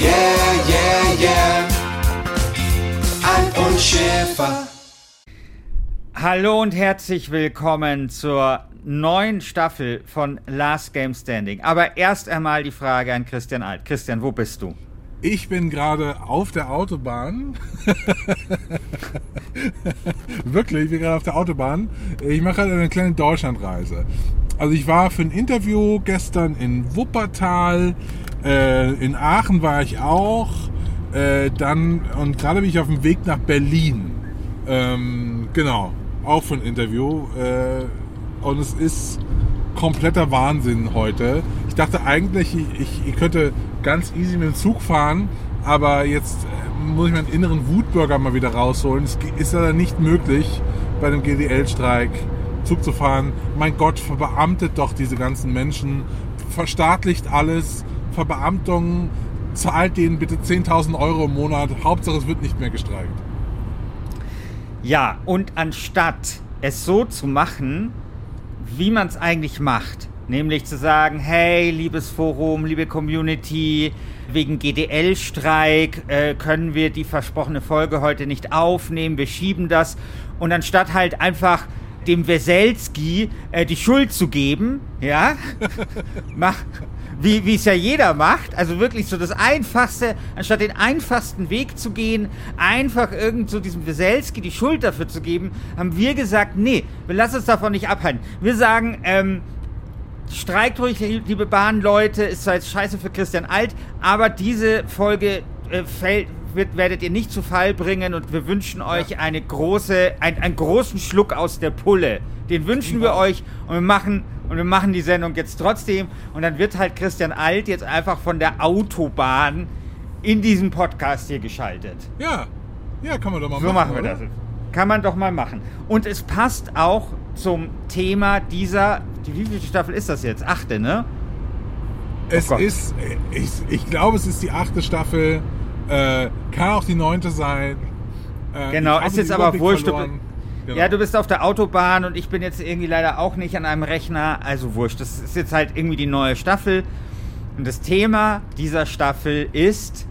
yeah, 0.00 0.54
yeah, 0.68 1.12
yeah. 1.18 1.68
Alf 3.22 3.66
und 3.66 3.80
Schäfer. 3.80 4.68
Hallo 6.14 6.62
und 6.62 6.74
herzlich 6.74 7.30
willkommen 7.30 8.08
zur 8.08 8.64
neuen 8.84 9.40
Staffel 9.40 10.02
von 10.06 10.40
Last 10.46 10.92
Game 10.92 11.14
Standing. 11.14 11.62
Aber 11.62 11.96
erst 11.96 12.28
einmal 12.28 12.62
die 12.62 12.70
Frage 12.70 13.14
an 13.14 13.24
Christian 13.24 13.62
Alt. 13.62 13.84
Christian, 13.84 14.22
wo 14.22 14.32
bist 14.32 14.62
du? 14.62 14.74
Ich 15.22 15.48
bin 15.48 15.70
gerade 15.70 16.20
auf 16.20 16.52
der 16.52 16.70
Autobahn. 16.70 17.56
Wirklich, 20.44 20.84
ich 20.84 20.90
bin 20.90 21.00
gerade 21.00 21.16
auf 21.16 21.22
der 21.22 21.36
Autobahn. 21.36 21.88
Ich 22.22 22.42
mache 22.42 22.56
gerade 22.56 22.72
eine 22.72 22.88
kleine 22.90 23.12
Deutschlandreise. 23.14 24.04
Also 24.58 24.72
ich 24.72 24.86
war 24.86 25.10
für 25.10 25.22
ein 25.22 25.30
Interview 25.30 26.00
gestern 26.00 26.56
in 26.56 26.96
Wuppertal, 26.96 27.94
äh, 28.44 28.92
in 28.92 29.14
Aachen 29.14 29.62
war 29.62 29.82
ich 29.82 29.98
auch, 29.98 30.50
äh, 31.12 31.50
dann 31.50 32.02
und 32.20 32.38
gerade 32.38 32.60
bin 32.60 32.70
ich 32.70 32.78
auf 32.78 32.86
dem 32.86 33.02
Weg 33.02 33.26
nach 33.26 33.38
Berlin. 33.38 34.10
Ähm, 34.66 35.48
genau, 35.52 35.92
auch 36.24 36.42
für 36.42 36.54
ein 36.54 36.62
Interview. 36.62 37.26
Äh, 37.38 37.84
und 38.44 38.58
es 38.58 38.74
ist 38.74 39.20
kompletter 39.74 40.30
Wahnsinn 40.30 40.94
heute. 40.94 41.42
Ich 41.68 41.74
dachte 41.74 42.02
eigentlich, 42.02 42.56
ich, 42.78 43.02
ich, 43.06 43.16
könnte 43.16 43.52
ganz 43.82 44.12
easy 44.16 44.36
mit 44.36 44.48
dem 44.48 44.54
Zug 44.54 44.80
fahren, 44.80 45.28
aber 45.64 46.04
jetzt 46.04 46.44
äh, 46.44 46.84
muss 46.84 47.08
ich 47.08 47.14
meinen 47.14 47.28
inneren 47.28 47.68
Wutbürger 47.68 48.18
mal 48.18 48.34
wieder 48.34 48.50
rausholen. 48.54 49.04
Es 49.04 49.18
ist 49.36 49.52
leider 49.52 49.72
nicht 49.72 50.00
möglich, 50.00 50.62
bei 51.00 51.10
dem 51.10 51.22
GDL-Streik 51.22 52.10
Zug 52.64 52.82
zu 52.82 52.92
fahren. 52.92 53.32
Mein 53.58 53.76
Gott, 53.76 53.98
verbeamtet 53.98 54.72
doch 54.76 54.92
diese 54.92 55.16
ganzen 55.16 55.52
Menschen, 55.52 56.02
verstaatlicht 56.50 57.32
alles, 57.32 57.84
Verbeamtung, 58.16 59.10
zahlt 59.54 59.96
denen 59.96 60.18
bitte 60.18 60.34
10.000 60.36 60.98
Euro 60.98 61.26
im 61.26 61.34
Monat. 61.34 61.70
Hauptsache, 61.84 62.16
es 62.16 62.26
wird 62.26 62.42
nicht 62.42 62.58
mehr 62.58 62.70
gestreikt. 62.70 63.12
Ja, 64.82 65.18
und 65.24 65.52
anstatt 65.54 66.40
es 66.60 66.84
so 66.84 67.04
zu 67.04 67.26
machen, 67.26 67.92
wie 68.76 68.90
man 68.90 69.06
es 69.06 69.16
eigentlich 69.16 69.60
macht, 69.60 70.08
Nämlich 70.28 70.64
zu 70.64 70.76
sagen, 70.76 71.20
hey, 71.20 71.70
liebes 71.70 72.10
Forum, 72.10 72.64
liebe 72.64 72.86
Community, 72.86 73.92
wegen 74.32 74.58
GDL-Streik 74.58 76.02
äh, 76.08 76.34
können 76.34 76.74
wir 76.74 76.90
die 76.90 77.04
versprochene 77.04 77.60
Folge 77.60 78.00
heute 78.00 78.26
nicht 78.26 78.50
aufnehmen, 78.52 79.18
wir 79.18 79.28
schieben 79.28 79.68
das. 79.68 79.96
Und 80.40 80.50
anstatt 80.50 80.94
halt 80.94 81.20
einfach 81.20 81.68
dem 82.08 82.26
Weselski 82.26 83.30
äh, 83.52 83.64
die 83.64 83.76
Schuld 83.76 84.12
zu 84.12 84.26
geben, 84.26 84.80
ja, 85.00 85.36
mach, 86.36 86.56
wie 87.20 87.54
es 87.54 87.64
ja 87.64 87.72
jeder 87.72 88.14
macht, 88.14 88.54
also 88.54 88.78
wirklich 88.78 89.06
so 89.06 89.16
das 89.16 89.30
Einfachste, 89.30 90.16
anstatt 90.34 90.60
den 90.60 90.76
einfachsten 90.76 91.48
Weg 91.50 91.78
zu 91.78 91.90
gehen, 91.90 92.28
einfach 92.56 93.12
irgend 93.12 93.50
so 93.50 93.60
diesem 93.60 93.86
Weselski 93.86 94.40
die 94.40 94.50
Schuld 94.50 94.84
dafür 94.84 95.08
zu 95.08 95.20
geben, 95.20 95.50
haben 95.76 95.96
wir 95.96 96.14
gesagt, 96.14 96.56
nee, 96.56 96.84
wir 97.06 97.14
lassen 97.14 97.36
uns 97.36 97.46
davon 97.46 97.72
nicht 97.72 97.88
abhalten. 97.88 98.20
Wir 98.40 98.54
sagen, 98.54 98.98
ähm, 99.04 99.42
Streikt 100.32 100.80
ruhig, 100.80 100.98
liebe 100.98 101.46
Bahnleute, 101.46 102.24
ist 102.24 102.44
zwar 102.44 102.54
jetzt 102.54 102.68
scheiße 102.70 102.98
für 102.98 103.10
Christian 103.10 103.44
Alt, 103.44 103.74
aber 104.00 104.28
diese 104.28 104.82
Folge 104.88 105.42
äh, 105.70 105.84
fällt, 105.84 106.26
wird, 106.52 106.76
werdet 106.76 107.02
ihr 107.02 107.10
nicht 107.10 107.30
zu 107.30 107.42
Fall 107.42 107.74
bringen 107.74 108.12
und 108.12 108.32
wir 108.32 108.46
wünschen 108.46 108.82
euch 108.82 109.18
eine 109.18 109.40
große, 109.40 110.14
ein, 110.20 110.42
einen 110.42 110.56
großen 110.56 110.98
Schluck 110.98 111.32
aus 111.32 111.60
der 111.60 111.70
Pulle. 111.70 112.20
Den 112.50 112.66
wünschen 112.66 113.00
wir 113.00 113.14
euch 113.14 113.44
und 113.68 113.74
wir 113.74 113.80
machen 113.80 114.24
und 114.48 114.56
wir 114.56 114.64
machen 114.64 114.92
die 114.92 115.00
Sendung 115.00 115.34
jetzt 115.34 115.56
trotzdem 115.56 116.08
und 116.34 116.42
dann 116.42 116.58
wird 116.58 116.78
halt 116.78 116.96
Christian 116.96 117.32
Alt 117.32 117.68
jetzt 117.68 117.84
einfach 117.84 118.18
von 118.18 118.38
der 118.38 118.64
Autobahn 118.64 119.66
in 120.22 120.42
diesen 120.42 120.70
Podcast 120.70 121.28
hier 121.28 121.38
geschaltet. 121.38 121.96
Ja, 122.18 122.46
ja, 123.02 123.18
kann 123.18 123.32
man 123.32 123.42
doch 123.42 123.50
mal 123.50 123.60
so 123.60 123.66
machen. 123.66 123.68
So 123.68 123.72
machen 123.72 123.94
wir 123.94 124.00
oder? 124.00 124.10
das. 124.10 124.28
Kann 124.72 124.88
man 124.88 125.02
doch 125.02 125.14
mal 125.14 125.32
machen. 125.32 125.60
Und 125.88 126.06
es 126.06 126.22
passt 126.22 126.76
auch 126.76 127.08
zum 127.34 127.68
Thema 127.88 128.40
dieser 128.40 129.02
die 129.26 129.34
wievielte 129.34 129.66
Staffel 129.66 129.94
ist 129.94 130.08
das 130.08 130.22
jetzt? 130.22 130.46
Achte, 130.46 130.78
ne? 130.78 131.04
Es 132.28 132.50
oh 132.50 132.56
ist, 132.56 132.94
ich, 133.30 133.50
ich 133.68 133.86
glaube, 133.90 134.16
es 134.16 134.26
ist 134.26 134.42
die 134.42 134.50
achte 134.50 134.82
Staffel. 134.82 135.42
Äh, 135.88 136.30
kann 136.52 136.70
auch 136.70 136.84
die 136.84 136.94
neunte 136.94 137.30
sein. 137.30 137.76
Äh, 138.52 138.72
genau, 138.72 139.00
ist 139.04 139.16
jetzt 139.16 139.32
aber 139.32 139.58
wurscht. 139.58 139.88
Genau. 140.66 140.78
Ja, 140.78 140.88
du 140.88 140.98
bist 140.98 141.14
auf 141.16 141.28
der 141.28 141.44
Autobahn 141.44 142.04
und 142.04 142.16
ich 142.16 142.28
bin 142.28 142.42
jetzt 142.42 142.60
irgendwie 142.60 142.88
leider 142.88 143.18
auch 143.18 143.36
nicht 143.36 143.56
an 143.56 143.64
einem 143.64 143.84
Rechner. 143.84 144.40
Also 144.44 144.74
wurscht. 144.74 145.00
Das 145.00 145.20
ist 145.20 145.36
jetzt 145.36 145.52
halt 145.52 145.76
irgendwie 145.76 145.96
die 145.96 146.06
neue 146.06 146.34
Staffel. 146.34 146.82
Und 147.56 147.66
das 147.66 147.80
Thema 147.80 148.42
dieser 148.58 148.84
Staffel 148.84 149.48
ist 149.52 150.06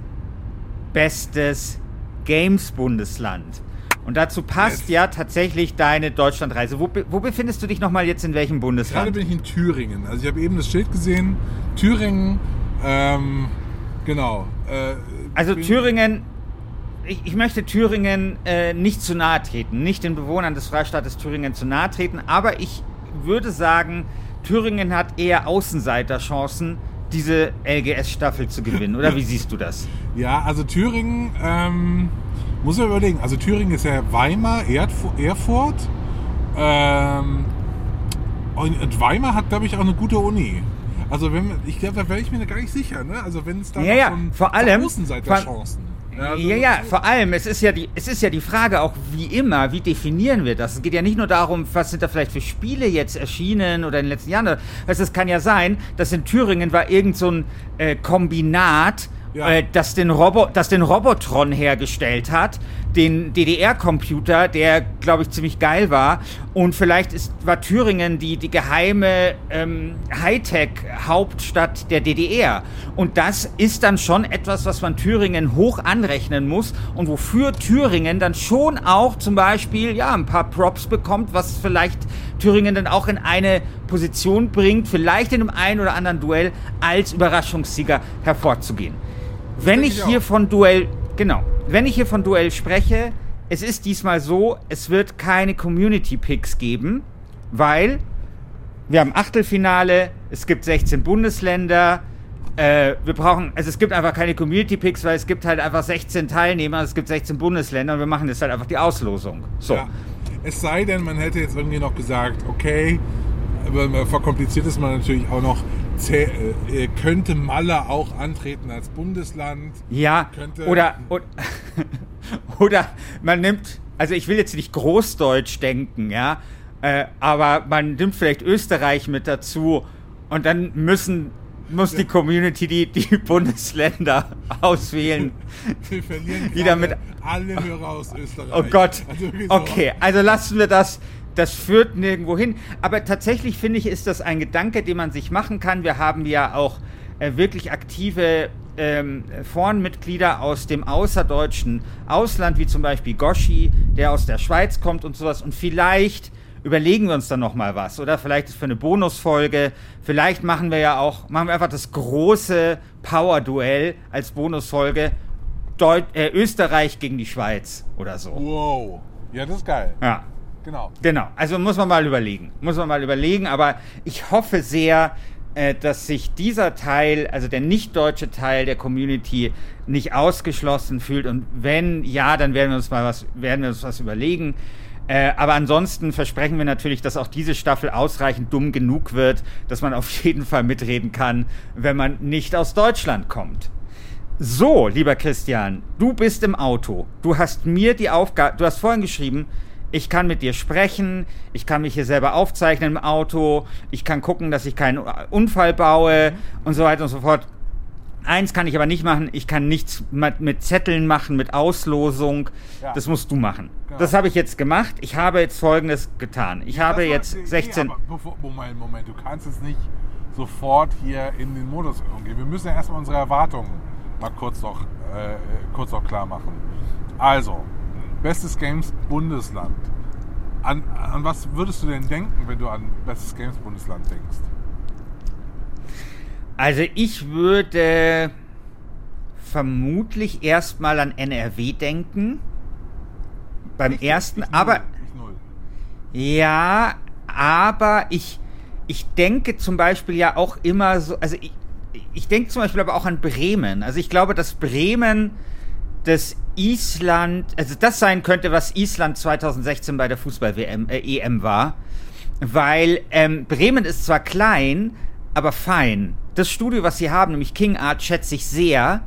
bestes 0.94 1.80
Games-Bundesland. 2.24 3.62
Und 4.06 4.18
dazu 4.18 4.44
passt 4.44 4.82
yes. 4.82 4.90
ja 4.90 5.08
tatsächlich 5.08 5.76
deine 5.76 6.12
Deutschlandreise. 6.12 6.80
Wo, 6.80 6.90
wo 7.10 7.20
befindest 7.20 7.62
du 7.62 7.68
dich 7.68 7.80
nochmal 7.80 8.06
jetzt 8.06 8.24
in 8.24 8.34
welchem 8.34 8.60
Bundesland? 8.60 9.06
Gerade 9.06 9.20
bin 9.20 9.28
ich 9.28 9.34
in 9.34 9.44
Thüringen. 9.44 10.06
Also 10.08 10.24
ich 10.24 10.28
habe 10.28 10.40
eben 10.40 10.58
das 10.58 10.70
Schild 10.70 10.92
gesehen. 10.92 11.36
Thüringen, 11.76 12.40
ähm, 12.84 13.48
genau. 14.06 14.48
Äh, 14.70 14.96
also 15.34 15.56
Thüringen, 15.56 16.24
ich, 17.08 17.22
ich, 17.26 17.36
möchte 17.36 17.64
Thüringen 17.64 18.38
äh, 18.46 18.74
nicht 18.74 19.02
zu 19.02 19.16
nahe 19.16 19.42
treten, 19.42 19.84
nicht 19.84 20.04
den 20.04 20.16
Bewohnern 20.16 20.56
des 20.56 20.68
Freistaates 20.68 21.18
Thüringen 21.18 21.54
zu 21.54 21.66
nahe 21.66 21.90
treten, 21.90 22.20
aber 22.26 22.60
ich 22.60 22.84
würde 23.24 23.52
sagen, 23.52 24.06
Thüringen 24.44 24.94
hat 24.94 25.20
eher 25.20 25.48
Außenseiterchancen, 25.48 26.78
diese 27.12 27.52
LGS-Staffel 27.66 28.48
zu 28.48 28.62
gewinnen. 28.62 28.96
Oder 28.96 29.16
wie 29.16 29.24
siehst 29.24 29.52
du 29.52 29.58
das? 29.58 29.88
Ja, 30.16 30.42
also 30.42 30.64
Thüringen, 30.64 31.32
ähm, 31.42 32.10
muss 32.64 32.78
man 32.78 32.88
überlegen. 32.88 33.20
Also 33.22 33.36
Thüringen 33.38 33.74
ist 33.74 33.86
ja 33.86 34.02
Weimar, 34.12 34.64
Erfurt. 34.68 35.90
Ähm, 36.58 37.46
und 38.56 39.00
Weimar 39.00 39.34
hat, 39.34 39.50
glaube 39.50 39.66
ich, 39.66 39.76
auch 39.76 39.82
eine 39.82 39.94
gute 39.94 40.18
Uni. 40.18 40.64
Also 41.10 41.32
wenn 41.32 41.52
ich 41.66 41.80
glaube, 41.80 41.96
da 41.96 42.10
wäre 42.10 42.20
ich 42.20 42.32
mir 42.32 42.44
gar 42.46 42.56
nicht 42.56 42.74
sicher. 42.74 43.04
Ne? 43.04 43.22
Also 43.22 43.46
wenn 43.46 43.62
es 43.62 43.72
da 43.72 43.82
ja, 43.82 43.94
ja, 43.94 44.18
vor 44.32 44.56
allem 44.56 44.84
Außenseiterchancen. 44.84 45.95
Ja, 46.18 46.32
also 46.32 46.48
ja, 46.48 46.56
ja, 46.56 46.80
vor 46.88 47.04
allem, 47.04 47.34
es 47.34 47.46
ist 47.46 47.62
ja, 47.62 47.72
die, 47.72 47.90
es 47.94 48.08
ist 48.08 48.22
ja 48.22 48.30
die 48.30 48.40
Frage 48.42 48.82
auch, 48.82 48.94
wie 49.12 49.26
immer, 49.26 49.72
wie 49.72 49.82
definieren 49.82 50.46
wir 50.46 50.56
das? 50.56 50.76
Es 50.76 50.82
geht 50.82 50.94
ja 50.94 51.02
nicht 51.02 51.18
nur 51.18 51.28
darum, 51.28 51.66
was 51.74 51.92
sind 51.92 52.04
da 52.04 52.08
vielleicht 52.08 52.32
für 52.32 52.42
Spiele 52.42 52.88
jetzt 52.88 53.18
erschienen 53.18 53.84
oder 53.84 54.00
in 54.00 54.06
den 54.06 54.10
letzten 54.10 54.30
Jahren. 54.30 54.58
Weißt, 54.88 55.02
es 55.02 55.12
kann 55.12 55.28
ja 55.28 55.40
sein, 55.40 55.78
dass 55.98 56.14
in 56.14 56.24
Thüringen 56.24 56.72
war 56.72 56.90
irgend 56.90 57.18
so 57.18 57.32
ein 57.32 57.46
äh, 57.78 57.96
Kombinat 57.96 59.10
ja. 59.36 59.50
äh, 59.50 59.66
das, 59.72 59.94
den 59.94 60.10
Robo 60.10 60.48
das 60.52 60.70
den 60.70 60.82
Robotron 60.82 61.52
hergestellt 61.52 62.32
hat, 62.32 62.60
den 62.96 63.34
DDR-Computer, 63.34 64.48
der, 64.48 64.82
glaube 64.82 65.24
ich, 65.24 65.30
ziemlich 65.30 65.60
geil 65.60 65.90
war. 65.90 66.22
Und 66.54 66.74
vielleicht 66.74 67.12
ist, 67.12 67.34
war 67.46 67.60
Thüringen 67.60 68.18
die, 68.18 68.38
die 68.38 68.50
geheime 68.50 69.36
ähm, 69.50 69.96
Hightech-Hauptstadt 70.22 71.92
der 71.92 72.00
DDR. 72.00 72.64
Und 72.96 73.18
das 73.18 73.52
ist 73.58 73.84
dann 73.84 73.98
schon 73.98 74.24
etwas, 74.24 74.66
was 74.66 74.82
man 74.82 74.96
Thüringen 74.96 75.56
hoch 75.56 75.80
anrechnen 75.80 76.48
muss 76.48 76.74
und 76.96 77.08
wofür 77.10 77.52
Thüringen 77.52 78.20
dann 78.20 78.34
schon 78.34 78.78
auch 78.78 79.18
zum 79.18 79.36
Beispiel 79.36 79.94
ja, 79.96 80.14
ein 80.14 80.26
paar 80.26 80.50
Props 80.50 80.88
bekommt, 80.88 81.34
was 81.34 81.58
vielleicht 81.58 82.00
Thüringen 82.40 82.76
dann 82.76 82.88
auch 82.88 83.10
in 83.10 83.18
eine 83.18 83.62
Position 83.88 84.50
bringt, 84.50 84.88
vielleicht 84.88 85.34
in 85.34 85.42
einem 85.42 85.50
einen 85.50 85.80
oder 85.82 85.94
anderen 85.94 86.22
Duell 86.22 86.54
als 86.80 87.12
Überraschungssieger 87.12 88.00
hervorzugehen. 88.24 88.94
Wenn 89.58 89.84
ich, 89.84 90.00
ich 90.00 90.06
hier 90.06 90.22
von 90.22 90.50
Duell, 90.50 90.88
genau, 91.16 91.44
wenn 91.68 91.86
ich 91.86 91.96
hier 91.96 92.06
von 92.06 92.24
Duell 92.24 92.52
spreche, 92.52 93.12
es 93.50 93.62
ist 93.62 93.86
diesmal 93.86 94.20
so, 94.20 94.58
es 94.70 94.90
wird 94.90 95.18
keine 95.18 95.54
Community 95.54 96.18
Picks 96.18 96.58
geben, 96.58 97.04
weil 97.52 98.00
wir 98.90 99.00
haben 99.00 99.12
Achtelfinale, 99.16 100.12
es 100.30 100.46
gibt 100.46 100.64
16 100.64 101.04
Bundesländer, 101.04 102.04
äh, 102.56 102.96
wir 103.04 103.14
brauchen, 103.14 103.52
also 103.56 103.70
es 103.70 103.78
gibt 103.78 103.94
einfach 103.94 104.14
keine 104.14 104.36
Community 104.36 104.78
Picks, 104.78 105.04
weil 105.04 105.16
es 105.16 105.28
gibt 105.28 105.46
halt 105.46 105.60
einfach 105.60 105.84
16 105.84 106.28
Teilnehmer, 106.28 106.82
es 106.82 106.96
gibt 106.96 107.08
16 107.08 107.38
Bundesländer 107.38 107.94
und 107.94 108.00
wir 108.00 108.06
machen 108.06 108.28
jetzt 108.28 108.42
halt 108.42 108.52
einfach 108.52 108.66
die 108.66 108.78
Auslosung. 108.78 109.44
So. 109.60 109.76
Ja. 109.76 109.88
Es 110.44 110.62
sei 110.62 110.86
denn, 110.86 111.04
man 111.04 111.18
hätte 111.18 111.40
jetzt 111.40 111.56
irgendwie 111.56 111.80
noch 111.80 111.96
gesagt, 111.96 112.46
okay, 112.48 113.00
verkompliziert 114.10 114.68
ist 114.68 114.80
man 114.80 114.98
natürlich 114.98 115.28
auch 115.32 115.42
noch, 115.42 115.64
könnte 117.02 117.36
Malle 117.36 117.90
auch 117.90 118.18
antreten 118.18 118.72
als 118.72 118.90
Bundesland? 118.90 119.74
Ja, 119.90 120.30
Könnte- 120.36 120.66
oder, 120.68 120.96
oder, 121.10 121.24
oder 122.60 122.90
man 123.22 123.42
nimmt, 123.42 123.80
also 123.98 124.14
ich 124.14 124.28
will 124.28 124.38
jetzt 124.38 124.56
nicht 124.56 124.72
Großdeutsch 124.74 125.60
denken, 125.60 126.12
ja, 126.12 126.42
äh, 126.82 127.06
aber 127.20 127.66
man 127.68 127.96
nimmt 127.96 128.16
vielleicht 128.16 128.42
Österreich 128.42 129.08
mit 129.08 129.28
dazu 129.28 129.86
und 130.30 130.46
dann 130.46 130.72
müssen, 130.76 131.32
muss 131.70 131.96
die 131.96 132.06
Community 132.06 132.68
die, 132.68 132.86
die 132.88 133.18
Bundesländer 133.26 134.36
auswählen. 134.62 135.32
Wir 135.90 136.04
verlieren 136.04 136.52
Die 136.54 136.64
damit- 136.64 136.98
alle 137.22 137.64
Hörer 137.64 137.88
aus 137.90 138.14
Österreich. 138.16 138.52
Oh 138.54 138.64
Gott. 138.70 139.02
Also. 139.08 139.32
Okay, 139.50 139.94
also 140.00 140.22
lassen 140.22 140.60
wir 140.60 140.68
das. 140.68 141.00
Das 141.36 141.54
führt 141.54 141.96
nirgendwo 141.96 142.38
hin. 142.38 142.56
Aber 142.82 143.04
tatsächlich 143.06 143.58
finde 143.58 143.80
ich, 143.80 143.88
ist 143.88 144.08
das 144.08 144.22
ein 144.22 144.40
Gedanke, 144.40 144.84
den 144.84 144.98
man 144.98 145.12
sich 145.12 145.32
machen 145.32 145.60
kann. 145.60 145.84
Wir 145.84 145.98
haben 145.98 146.26
ja 146.26 146.56
auch 146.56 146.80
äh, 147.20 147.34
wirklich 147.36 147.72
aktive 147.72 148.50
ähm, 148.78 149.24
Forenmitglieder 149.44 150.42
aus 150.42 150.68
dem 150.68 150.84
außerdeutschen 150.84 151.82
Ausland, 152.08 152.58
wie 152.58 152.66
zum 152.66 152.82
Beispiel 152.82 153.14
Goshi, 153.14 153.72
der 153.98 154.12
aus 154.12 154.26
der 154.26 154.38
Schweiz 154.38 154.80
kommt 154.80 155.06
und 155.06 155.16
sowas. 155.16 155.42
Und 155.42 155.54
vielleicht 155.54 156.32
überlegen 156.64 157.08
wir 157.08 157.14
uns 157.14 157.28
dann 157.28 157.40
noch 157.40 157.54
mal 157.54 157.76
was. 157.76 158.00
Oder 158.00 158.18
vielleicht 158.18 158.50
ist 158.50 158.56
für 158.56 158.66
eine 158.66 158.76
Bonusfolge. 158.76 159.72
Vielleicht 160.02 160.44
machen 160.44 160.72
wir 160.72 160.80
ja 160.80 161.00
auch, 161.00 161.30
machen 161.30 161.48
wir 161.48 161.54
einfach 161.54 161.70
das 161.70 161.92
große 161.92 162.80
Power-Duell 163.04 163.96
als 164.12 164.32
Bonusfolge. 164.32 165.12
Deut 165.78 166.06
äh, 166.14 166.30
Österreich 166.30 167.00
gegen 167.00 167.18
die 167.18 167.26
Schweiz 167.26 167.86
oder 167.98 168.18
so. 168.18 168.32
Wow. 168.34 169.02
Ja, 169.34 169.46
das 169.46 169.58
ist 169.58 169.66
geil. 169.66 169.94
Ja, 170.02 170.24
Genau. 170.66 170.92
genau. 171.02 171.28
Also 171.36 171.60
muss 171.60 171.78
man 171.78 171.88
mal 171.88 172.06
überlegen. 172.06 172.52
Muss 172.60 172.76
man 172.76 172.88
mal 172.88 173.04
überlegen. 173.04 173.46
Aber 173.46 173.76
ich 174.04 174.32
hoffe 174.32 174.64
sehr, 174.64 175.16
äh, 175.54 175.76
dass 175.76 176.08
sich 176.08 176.34
dieser 176.34 176.74
Teil, 176.74 177.28
also 177.28 177.48
der 177.48 177.62
nicht 177.62 177.96
deutsche 177.96 178.32
Teil 178.32 178.66
der 178.66 178.76
Community, 178.76 179.54
nicht 179.86 180.14
ausgeschlossen 180.14 181.00
fühlt. 181.00 181.28
Und 181.28 181.46
wenn 181.54 182.04
ja, 182.04 182.36
dann 182.36 182.56
werden 182.56 182.72
wir 182.72 182.78
uns 182.78 182.90
mal 182.90 183.06
was, 183.06 183.28
werden 183.36 183.62
wir 183.62 183.70
uns 183.70 183.84
was 183.84 184.00
überlegen. 184.00 184.56
Äh, 185.08 185.34
aber 185.38 185.54
ansonsten 185.54 186.12
versprechen 186.12 186.58
wir 186.58 186.66
natürlich, 186.66 187.04
dass 187.04 187.16
auch 187.16 187.28
diese 187.28 187.54
Staffel 187.54 187.92
ausreichend 187.92 188.52
dumm 188.52 188.72
genug 188.72 189.14
wird, 189.14 189.44
dass 189.68 189.84
man 189.84 189.94
auf 189.94 190.10
jeden 190.24 190.46
Fall 190.46 190.64
mitreden 190.64 191.12
kann, 191.12 191.46
wenn 191.76 191.96
man 191.96 192.18
nicht 192.22 192.56
aus 192.56 192.74
Deutschland 192.74 193.30
kommt. 193.30 193.70
So, 194.40 194.88
lieber 194.88 195.16
Christian, 195.16 195.84
du 196.00 196.14
bist 196.14 196.44
im 196.44 196.56
Auto. 196.56 197.06
Du 197.22 197.38
hast 197.38 197.66
mir 197.66 197.94
die 197.94 198.10
Aufgabe, 198.10 198.58
du 198.58 198.66
hast 198.66 198.80
vorhin 198.80 199.00
geschrieben, 199.00 199.46
ich 199.92 200.10
kann 200.10 200.28
mit 200.28 200.42
dir 200.42 200.54
sprechen, 200.54 201.26
ich 201.54 201.66
kann 201.66 201.82
mich 201.82 201.94
hier 201.94 202.06
selber 202.06 202.34
aufzeichnen 202.34 202.92
im 202.94 202.98
Auto, 202.98 203.66
ich 203.92 204.04
kann 204.04 204.22
gucken, 204.22 204.52
dass 204.52 204.66
ich 204.66 204.76
keinen 204.76 205.00
Unfall 205.30 205.74
baue 205.74 206.34
und 206.64 206.74
so 206.74 206.84
weiter 206.84 207.04
und 207.04 207.10
so 207.10 207.22
fort. 207.22 207.48
Eins 208.26 208.54
kann 208.54 208.66
ich 208.66 208.76
aber 208.76 208.88
nicht 208.88 209.04
machen, 209.04 209.30
ich 209.34 209.46
kann 209.46 209.68
nichts 209.68 210.04
mit, 210.10 210.64
Zetteln 210.64 211.06
machen, 211.06 211.36
mit 211.36 211.54
Auslosung. 211.54 212.50
Ja. 212.82 212.92
Das 212.94 213.08
musst 213.08 213.30
du 213.32 213.36
machen. 213.36 213.70
Genau. 213.88 214.00
Das 214.00 214.14
habe 214.14 214.28
ich 214.28 214.34
jetzt 214.34 214.58
gemacht. 214.58 214.96
Ich 215.02 215.16
habe 215.16 215.40
jetzt 215.42 215.60
Folgendes 215.60 216.10
getan. 216.18 216.64
Ich 216.66 216.80
habe 216.80 217.02
Das 217.04 217.10
war- 217.10 217.16
jetzt 217.16 217.36
nee, 217.36 217.46
16. 217.46 217.92
aber 217.92 218.00
bevor, 218.10 218.36
Moment, 218.42 218.80
Moment, 218.80 219.08
du 219.08 219.14
kannst 219.14 219.46
jetzt 219.46 219.62
nicht 219.62 219.78
sofort 220.36 220.90
hier 221.04 221.32
in 221.38 221.54
den 221.54 221.70
Modus 221.70 222.02
gehen. 222.24 222.36
Wir 222.36 222.46
müssen 222.46 222.68
ja 222.68 222.74
erstmal 222.74 222.98
unsere 222.98 223.18
Erwartungen 223.18 223.70
mal 224.20 224.32
kurz 224.32 224.60
noch, 224.62 224.82
äh, 224.82 225.36
kurz 225.74 225.92
noch 225.92 226.04
klar 226.04 226.26
machen. 226.26 226.52
Also, 227.20 227.64
Bestes 228.26 228.58
Games 228.58 228.92
Bundesland. 229.08 229.76
An, 230.64 230.82
an 230.96 231.24
was 231.24 231.48
würdest 231.54 231.84
du 231.84 231.88
denn 231.88 232.08
denken, 232.08 232.48
wenn 232.48 232.58
du 232.58 232.68
an 232.68 232.90
Bestes 233.06 233.36
Games 233.36 233.56
Bundesland 233.58 234.10
denkst? 234.10 234.38
Also 236.58 236.82
ich 236.96 237.30
würde 237.30 238.32
vermutlich 239.36 240.42
erstmal 240.42 241.00
an 241.00 241.14
NRW 241.16 241.74
denken. 241.74 242.40
Beim 243.78 243.92
Ich- 243.92 244.02
ersten, 244.02 244.42
ich 244.42 244.50
null, 244.50 244.60
aber 244.60 244.80
ja, 246.12 246.96
aber 247.28 248.08
ich, 248.10 248.40
ich 248.88 249.06
denke 249.14 249.58
zum 249.58 249.78
Beispiel 249.78 250.16
ja 250.16 250.36
auch 250.36 250.58
immer 250.64 251.00
so, 251.00 251.20
also 251.20 251.36
ich, 251.40 251.54
ich 252.16 252.28
denke 252.28 252.50
zum 252.50 252.64
Beispiel 252.64 252.82
aber 252.82 252.96
auch 252.96 253.06
an 253.06 253.22
Bremen. 253.22 253.84
Also 253.84 254.00
ich 254.00 254.10
glaube, 254.10 254.34
dass 254.34 254.56
Bremen 254.56 255.30
das 256.06 256.36
Island, 256.56 257.46
also 257.58 257.76
das 257.78 258.00
sein 258.00 258.24
könnte, 258.24 258.52
was 258.52 258.76
Island 258.76 259.18
2016 259.18 259.98
bei 259.98 260.08
der 260.08 260.18
Fußball-WM, 260.18 260.88
äh, 260.90 261.00
EM 261.00 261.44
war. 261.44 261.76
Weil 262.40 263.02
ähm, 263.12 263.46
Bremen 263.46 263.86
ist 263.86 264.06
zwar 264.06 264.20
klein, 264.20 264.96
aber 265.34 265.52
fein. 265.52 266.16
Das 266.36 266.50
Studio, 266.50 266.84
was 266.84 266.98
sie 266.98 267.10
haben, 267.10 267.32
nämlich 267.32 267.54
King 267.54 267.78
Art, 267.78 268.04
schätze 268.04 268.36
ich 268.36 268.46
sehr. 268.46 269.02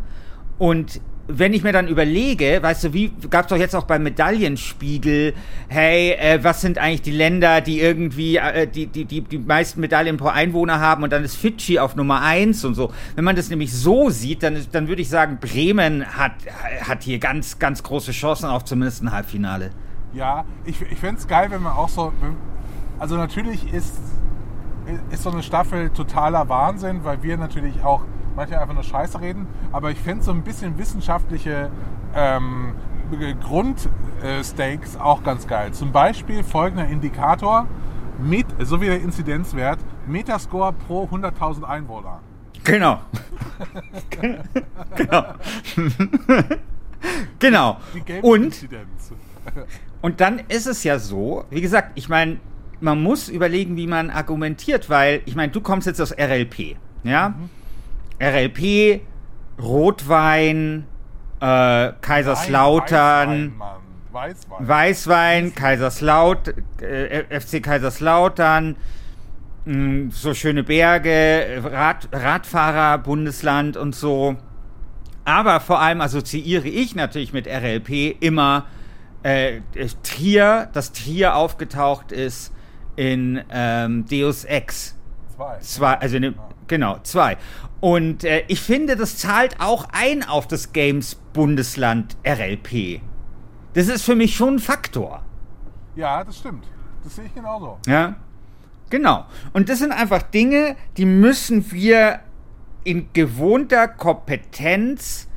Und 0.59 1.01
wenn 1.29 1.53
ich 1.53 1.63
mir 1.63 1.73
dann 1.73 1.89
überlege, 1.89 2.59
weißt 2.63 2.85
du, 2.85 2.93
wie 2.95 3.13
gab 3.29 3.45
es 3.45 3.51
doch 3.51 3.57
jetzt 3.57 3.77
auch 3.77 3.85
beim 3.85 4.03
Medaillenspiegel, 4.03 5.35
hey, 5.69 6.13
äh, 6.13 6.43
was 6.43 6.63
sind 6.63 6.79
eigentlich 6.79 7.03
die 7.03 7.11
Länder, 7.11 7.61
die 7.61 7.81
irgendwie 7.81 8.39
äh, 8.39 8.67
die, 8.67 8.87
die, 8.87 9.05
die, 9.05 9.21
die 9.21 9.39
meisten 9.39 9.81
Medaillen 9.81 10.17
pro 10.17 10.29
Einwohner 10.29 10.81
haben 10.81 11.03
und 11.03 11.13
dann 11.13 11.25
ist 11.25 11.37
Fidschi 11.37 11.79
auf 11.79 11.97
Nummer 11.97 12.23
eins 12.23 12.65
und 12.65 12.75
so. 12.75 12.93
Wenn 13.15 13.25
man 13.25 13.37
das 13.37 13.51
nämlich 13.51 13.73
so 13.73 14.09
sieht, 14.09 14.43
dann, 14.43 14.59
dann 14.73 14.89
würde 14.89 15.03
ich 15.03 15.11
sagen, 15.11 15.39
Bremen 15.39 16.07
hat, 16.07 16.33
hat 16.81 17.03
hier 17.03 17.19
ganz, 17.19 17.59
ganz 17.59 17.83
große 17.83 18.13
Chancen 18.13 18.47
auf 18.47 18.65
zumindest 18.65 19.03
ein 19.03 19.13
Halbfinale. 19.13 19.71
Ja, 20.15 20.47
ich, 20.65 20.81
ich 20.81 20.99
fände 20.99 21.21
es 21.21 21.29
geil, 21.29 21.51
wenn 21.51 21.63
man 21.63 21.75
auch 21.75 21.91
so. 21.91 22.13
Also, 22.99 23.17
natürlich 23.17 23.73
ist, 23.73 23.99
ist 25.11 25.23
so 25.23 25.31
eine 25.31 25.43
Staffel 25.43 25.91
totaler 25.91 26.49
Wahnsinn, 26.49 27.05
weil 27.05 27.23
wir 27.23 27.37
natürlich 27.37 27.83
auch 27.85 28.03
manchmal 28.39 28.61
einfach 28.61 28.75
nur 28.75 28.83
Scheiße 28.83 29.21
reden. 29.21 29.47
Aber 29.73 29.91
ich 29.91 29.99
fände 29.99 30.25
so 30.25 30.33
ein 30.33 30.43
bisschen 30.43 30.79
wissenschaftliche 30.79 31.71
ähm, 32.15 32.73
Grundstakes 33.43 34.97
auch 34.97 35.23
ganz 35.23 35.47
geil. 35.47 35.73
Zum 35.73 35.93
Beispiel 35.93 36.43
folgender 36.43 36.89
Indikator: 36.89 37.67
Met, 38.19 38.47
so 38.61 38.81
wie 38.81 38.87
der 38.87 39.01
Inzidenzwert, 39.01 39.79
Metascore 40.07 40.73
pro 40.73 41.05
100.000 41.05 41.65
Einwohner. 41.65 42.21
Genau. 42.65 43.01
genau. 44.97 45.25
genau. 47.39 47.77
Und. 48.23 48.69
Und 50.01 50.21
dann 50.21 50.41
ist 50.49 50.67
es 50.67 50.85
ja 50.85 50.99
so, 50.99 51.45
wie 51.51 51.61
gesagt, 51.61 51.93
ich 51.97 52.09
meine, 52.09 52.39
man 52.81 53.03
muss 53.03 53.29
überlegen, 53.29 53.77
wie 53.77 53.89
man 53.89 54.11
argumentiert, 54.11 54.89
weil, 54.89 55.23
ich 55.25 55.35
meine, 55.35 55.51
du 55.51 55.61
kommst 55.61 55.87
jetzt 55.89 56.01
aus 56.01 56.13
RLP, 56.13 56.77
ja? 57.03 57.35
RLP, 58.19 59.01
Rotwein, 59.61 60.87
äh, 61.41 61.93
Kaiserslautern, 62.01 63.53
Weißwein. 63.59 63.79
Weißwein. 64.11 64.69
Weißwein, 64.69 65.55
Kaiserslaut, 65.55 66.55
äh, 66.81 67.25
FC 67.41 67.63
Kaiserslautern, 67.63 68.77
mh, 69.65 70.11
so 70.13 70.35
schöne 70.35 70.65
Berge, 70.65 71.63
Rad, 71.65 72.09
Radfahrer, 72.13 72.99
Bundesland 72.99 73.77
und 73.77 73.95
so. 73.95 74.37
Aber 75.25 75.61
vor 75.61 75.81
allem 75.81 76.01
assoziiere 76.01 76.69
ich 76.69 76.95
natürlich 76.95 77.33
mit 77.33 77.47
RLP 77.47 78.17
immer 78.21 78.67
äh, 79.23 79.61
Trier, 80.03 80.71
dass 80.73 80.93
Trier 80.93 81.37
aufgetaucht 81.37 82.13
ist 82.13 82.53
in 82.97 83.43
ähm, 83.51 84.07
Deus 84.07 84.45
Ex. 84.45 84.97
Zwei. 85.37 85.59
Zwei, 85.61 85.95
also 85.95 86.17
in 86.17 86.23
dem, 86.23 86.35
genau, 86.69 86.99
zwei. 87.03 87.37
Und 87.81 88.25
äh, 88.25 88.45
ich 88.49 88.61
finde, 88.61 88.97
das 88.97 89.17
zahlt 89.17 89.61
auch 89.61 89.89
ein 89.93 90.23
auf 90.23 90.47
das 90.47 90.73
Games 90.73 91.15
Bundesland 91.33 92.17
RLP. 92.27 93.01
Das 93.75 93.89
ist 93.89 94.03
für 94.03 94.17
mich 94.17 94.37
schon 94.37 94.57
ein 94.57 94.59
Faktor. 94.59 95.23
Ja, 95.95 96.25
das 96.25 96.39
stimmt. 96.39 96.67
Das 97.05 97.17
sehe 97.17 97.27
ich 97.27 97.35
genauso. 97.35 97.79
Ja, 97.87 98.17
genau. 98.91 99.27
Und 99.53 99.69
das 99.69 99.79
sind 99.79 99.93
einfach 99.93 100.23
Dinge, 100.23 100.77
die 100.97 101.05
müssen 101.05 101.71
wir 101.73 102.21
in 102.85 103.09
gewohnter 103.13 103.89
Kompetenz 103.89 105.29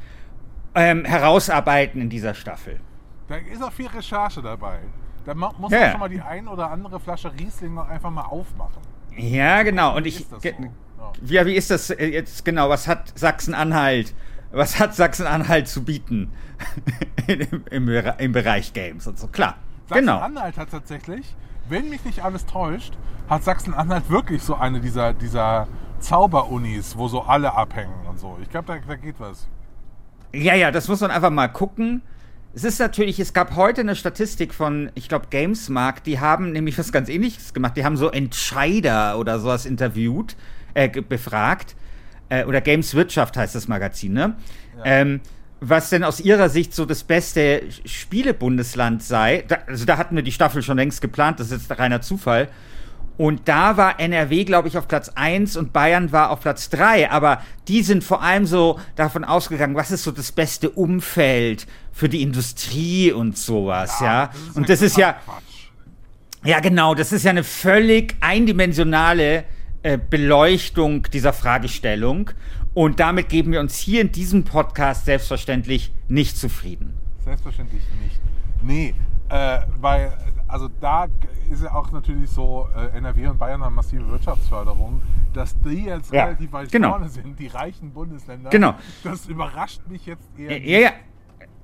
ähm, 0.74 1.06
herausarbeiten 1.06 2.02
in 2.02 2.10
dieser 2.10 2.34
Staffel. 2.34 2.80
Da 3.28 3.36
ist 3.36 3.64
auch 3.64 3.72
viel 3.72 3.88
Recherche 3.88 4.42
dabei. 4.42 4.80
Da 5.26 5.34
muss 5.34 5.54
man 5.60 5.72
ja. 5.72 5.92
schon 5.92 6.00
mal 6.00 6.10
die 6.10 6.22
ein 6.22 6.48
oder 6.48 6.72
andere 6.72 7.00
Flasche 7.00 7.32
Riesling 7.32 7.76
noch 7.76 7.88
einfach 7.88 8.10
mal 8.10 8.24
aufmachen. 8.24 8.82
Ja, 9.16 9.64
genau. 9.64 9.96
Und 9.96 10.08
ich. 10.08 10.26
so? 10.28 10.38
Ja. 11.26 11.46
Wie 11.46 11.56
ist 11.56 11.72
das 11.72 11.90
äh, 11.90 12.06
jetzt 12.08 12.46
genau? 12.46 12.70
Was 12.70 12.88
hat 12.88 13.18
Sachsen-Anhalt? 13.18 14.14
was 14.52 14.80
hat 14.80 14.96
Sachsen-Anhalt 14.96 15.68
zu 15.68 15.84
bieten 15.84 16.32
im, 17.28 17.64
im, 17.70 17.90
im, 18.18 18.32
Bereich 18.32 18.74
Games 18.74 19.08
und 19.08 19.18
so. 19.18 19.28
Klar, 19.28 19.56
genau. 19.90 20.20
Sachsen-Anhalt 20.20 20.58
hat 20.58 20.72
tatsächlich, 20.72 21.36
wenn 21.70 21.90
mich 21.90 22.04
nicht 22.06 22.24
alles 22.24 22.46
täuscht, 22.46 22.94
hat 23.30 23.44
Sachsen-Anhalt 23.44 24.10
wirklich 24.10 24.44
so 24.44 24.56
eine 24.56 24.80
dieser, 24.80 25.14
dieser 25.14 25.68
Zauberunis, 26.00 26.98
wo 26.98 27.08
so 27.08 27.22
alle 27.22 27.54
abhängen 27.54 28.06
und 28.10 28.20
so. 28.20 28.38
Ich 28.42 28.50
glaube, 28.50 28.68
da, 28.68 28.80
da 28.86 28.96
geht 28.96 29.16
was. 29.20 29.48
Ja, 30.34 30.56
ja, 30.56 30.72
das 30.72 30.88
muss 30.88 31.02
man 31.02 31.12
einfach 31.12 31.30
mal 31.30 31.48
gucken. 31.48 32.02
Es 32.54 32.66
ist 32.66 32.80
natürlich, 32.80 33.20
es 33.20 33.32
gab 33.32 33.56
heute 33.56 33.82
eine 33.82 33.96
Statistik 33.96 34.54
von, 34.54 34.92
ich 34.94 35.08
glaube, 35.08 35.28
Gamesmarkt, 35.30 36.06
die 36.06 36.20
haben 36.20 36.52
nämlich 36.52 36.78
was 36.78 36.92
ganz 36.92 37.08
ähnliches 37.08 37.54
gemacht. 37.54 37.78
Die 37.78 37.86
haben 37.86 37.96
so 37.96 38.10
Entscheider 38.10 39.18
oder 39.18 39.40
sowas 39.40 39.66
interviewt, 39.66 40.36
äh, 40.74 40.90
befragt. 40.90 41.76
Äh, 42.30 42.46
oder 42.46 42.62
Games 42.62 42.94
Wirtschaft 42.96 43.38
heißt 43.38 43.56
das 43.56 43.68
Magazin, 43.68 44.14
ne? 44.14 44.36
Ja. 44.78 44.86
Ähm, 44.86 45.22
was 45.62 45.90
denn 45.92 46.04
aus 46.04 46.20
ihrer 46.20 46.50
Sicht 46.50 46.74
so 46.74 46.86
das 46.86 47.04
beste 47.04 47.62
Spielebundesland 47.86 49.04
sei. 49.04 49.44
Da, 49.48 49.60
also 49.68 49.86
da 49.86 49.98
hatten 49.98 50.16
wir 50.16 50.24
die 50.24 50.32
Staffel 50.32 50.64
schon 50.64 50.78
längst 50.78 51.02
geplant, 51.02 51.40
das 51.40 51.52
ist 51.52 51.70
jetzt 51.70 51.80
reiner 51.80 52.02
Zufall. 52.02 52.50
Und 53.18 53.48
da 53.48 53.78
war 53.78 54.00
NRW, 54.00 54.46
glaube 54.46 54.68
ich, 54.68 54.78
auf 54.80 54.88
Platz 54.88 55.10
1 55.10 55.56
und 55.56 55.74
Bayern 55.74 56.12
war 56.12 56.32
auf 56.32 56.42
Platz 56.42 56.70
3. 56.70 57.12
Aber 57.12 57.44
die 57.68 57.84
sind 57.84 58.04
vor 58.04 58.24
allem 58.24 58.48
so 58.48 58.80
davon 58.96 59.24
ausgegangen, 59.24 59.76
was 59.76 59.92
ist 59.92 60.04
so 60.04 60.12
das 60.12 60.32
beste 60.32 60.72
Umfeld 60.72 61.68
für 61.92 62.10
die 62.10 62.24
Industrie 62.24 63.12
und 63.12 63.38
sowas, 63.38 64.00
ja. 64.00 64.06
ja? 64.06 64.28
Das 64.48 64.56
und 64.56 64.70
das 64.70 64.82
ist 64.82 64.98
ja. 64.98 65.14
Quatsch. 65.14 65.44
Ja, 66.44 66.60
genau, 66.60 66.96
das 66.96 67.12
ist 67.12 67.24
ja 67.24 67.30
eine 67.30 67.44
völlig 67.44 68.16
eindimensionale 68.22 69.44
äh, 69.84 69.98
Beleuchtung 69.98 71.04
dieser 71.12 71.34
Fragestellung. 71.34 72.32
Und 72.74 73.00
damit 73.00 73.30
geben 73.30 73.52
wir 73.52 73.60
uns 73.60 73.78
hier 73.78 74.02
in 74.02 74.12
diesem 74.12 74.44
Podcast 74.44 75.06
selbstverständlich 75.06 75.94
nicht 76.08 76.38
zufrieden. 76.38 76.94
Selbstverständlich 77.20 77.84
nicht. 78.02 78.22
Nee, 78.62 78.94
äh, 79.30 79.60
weil, 79.80 80.14
also 80.48 80.70
da 80.80 81.08
ist 81.50 81.64
ja 81.64 81.74
auch 81.74 81.92
natürlich 81.92 82.30
so, 82.30 82.68
äh, 82.76 82.98
NRW 82.98 83.28
und 83.28 83.40
Bayern 83.40 83.62
haben 83.64 83.76
massive 83.76 84.08
Wirtschaftsförderung, 84.10 85.02
dass 85.34 85.60
die 85.62 85.86
jetzt 85.86 86.14
ja, 86.14 86.26
relativ 86.26 86.52
weit 86.54 86.72
genau. 86.72 86.92
vorne 86.92 87.10
sind, 87.10 87.40
die 87.40 87.48
reichen 87.48 87.92
Bundesländer. 87.92 88.50
Genau. 88.50 88.76
Das 89.04 89.26
überrascht 89.28 89.82
mich 89.88 90.06
jetzt 90.06 90.28
eher. 90.38 90.62
Ja, 90.62 90.80
ja. 90.80 90.92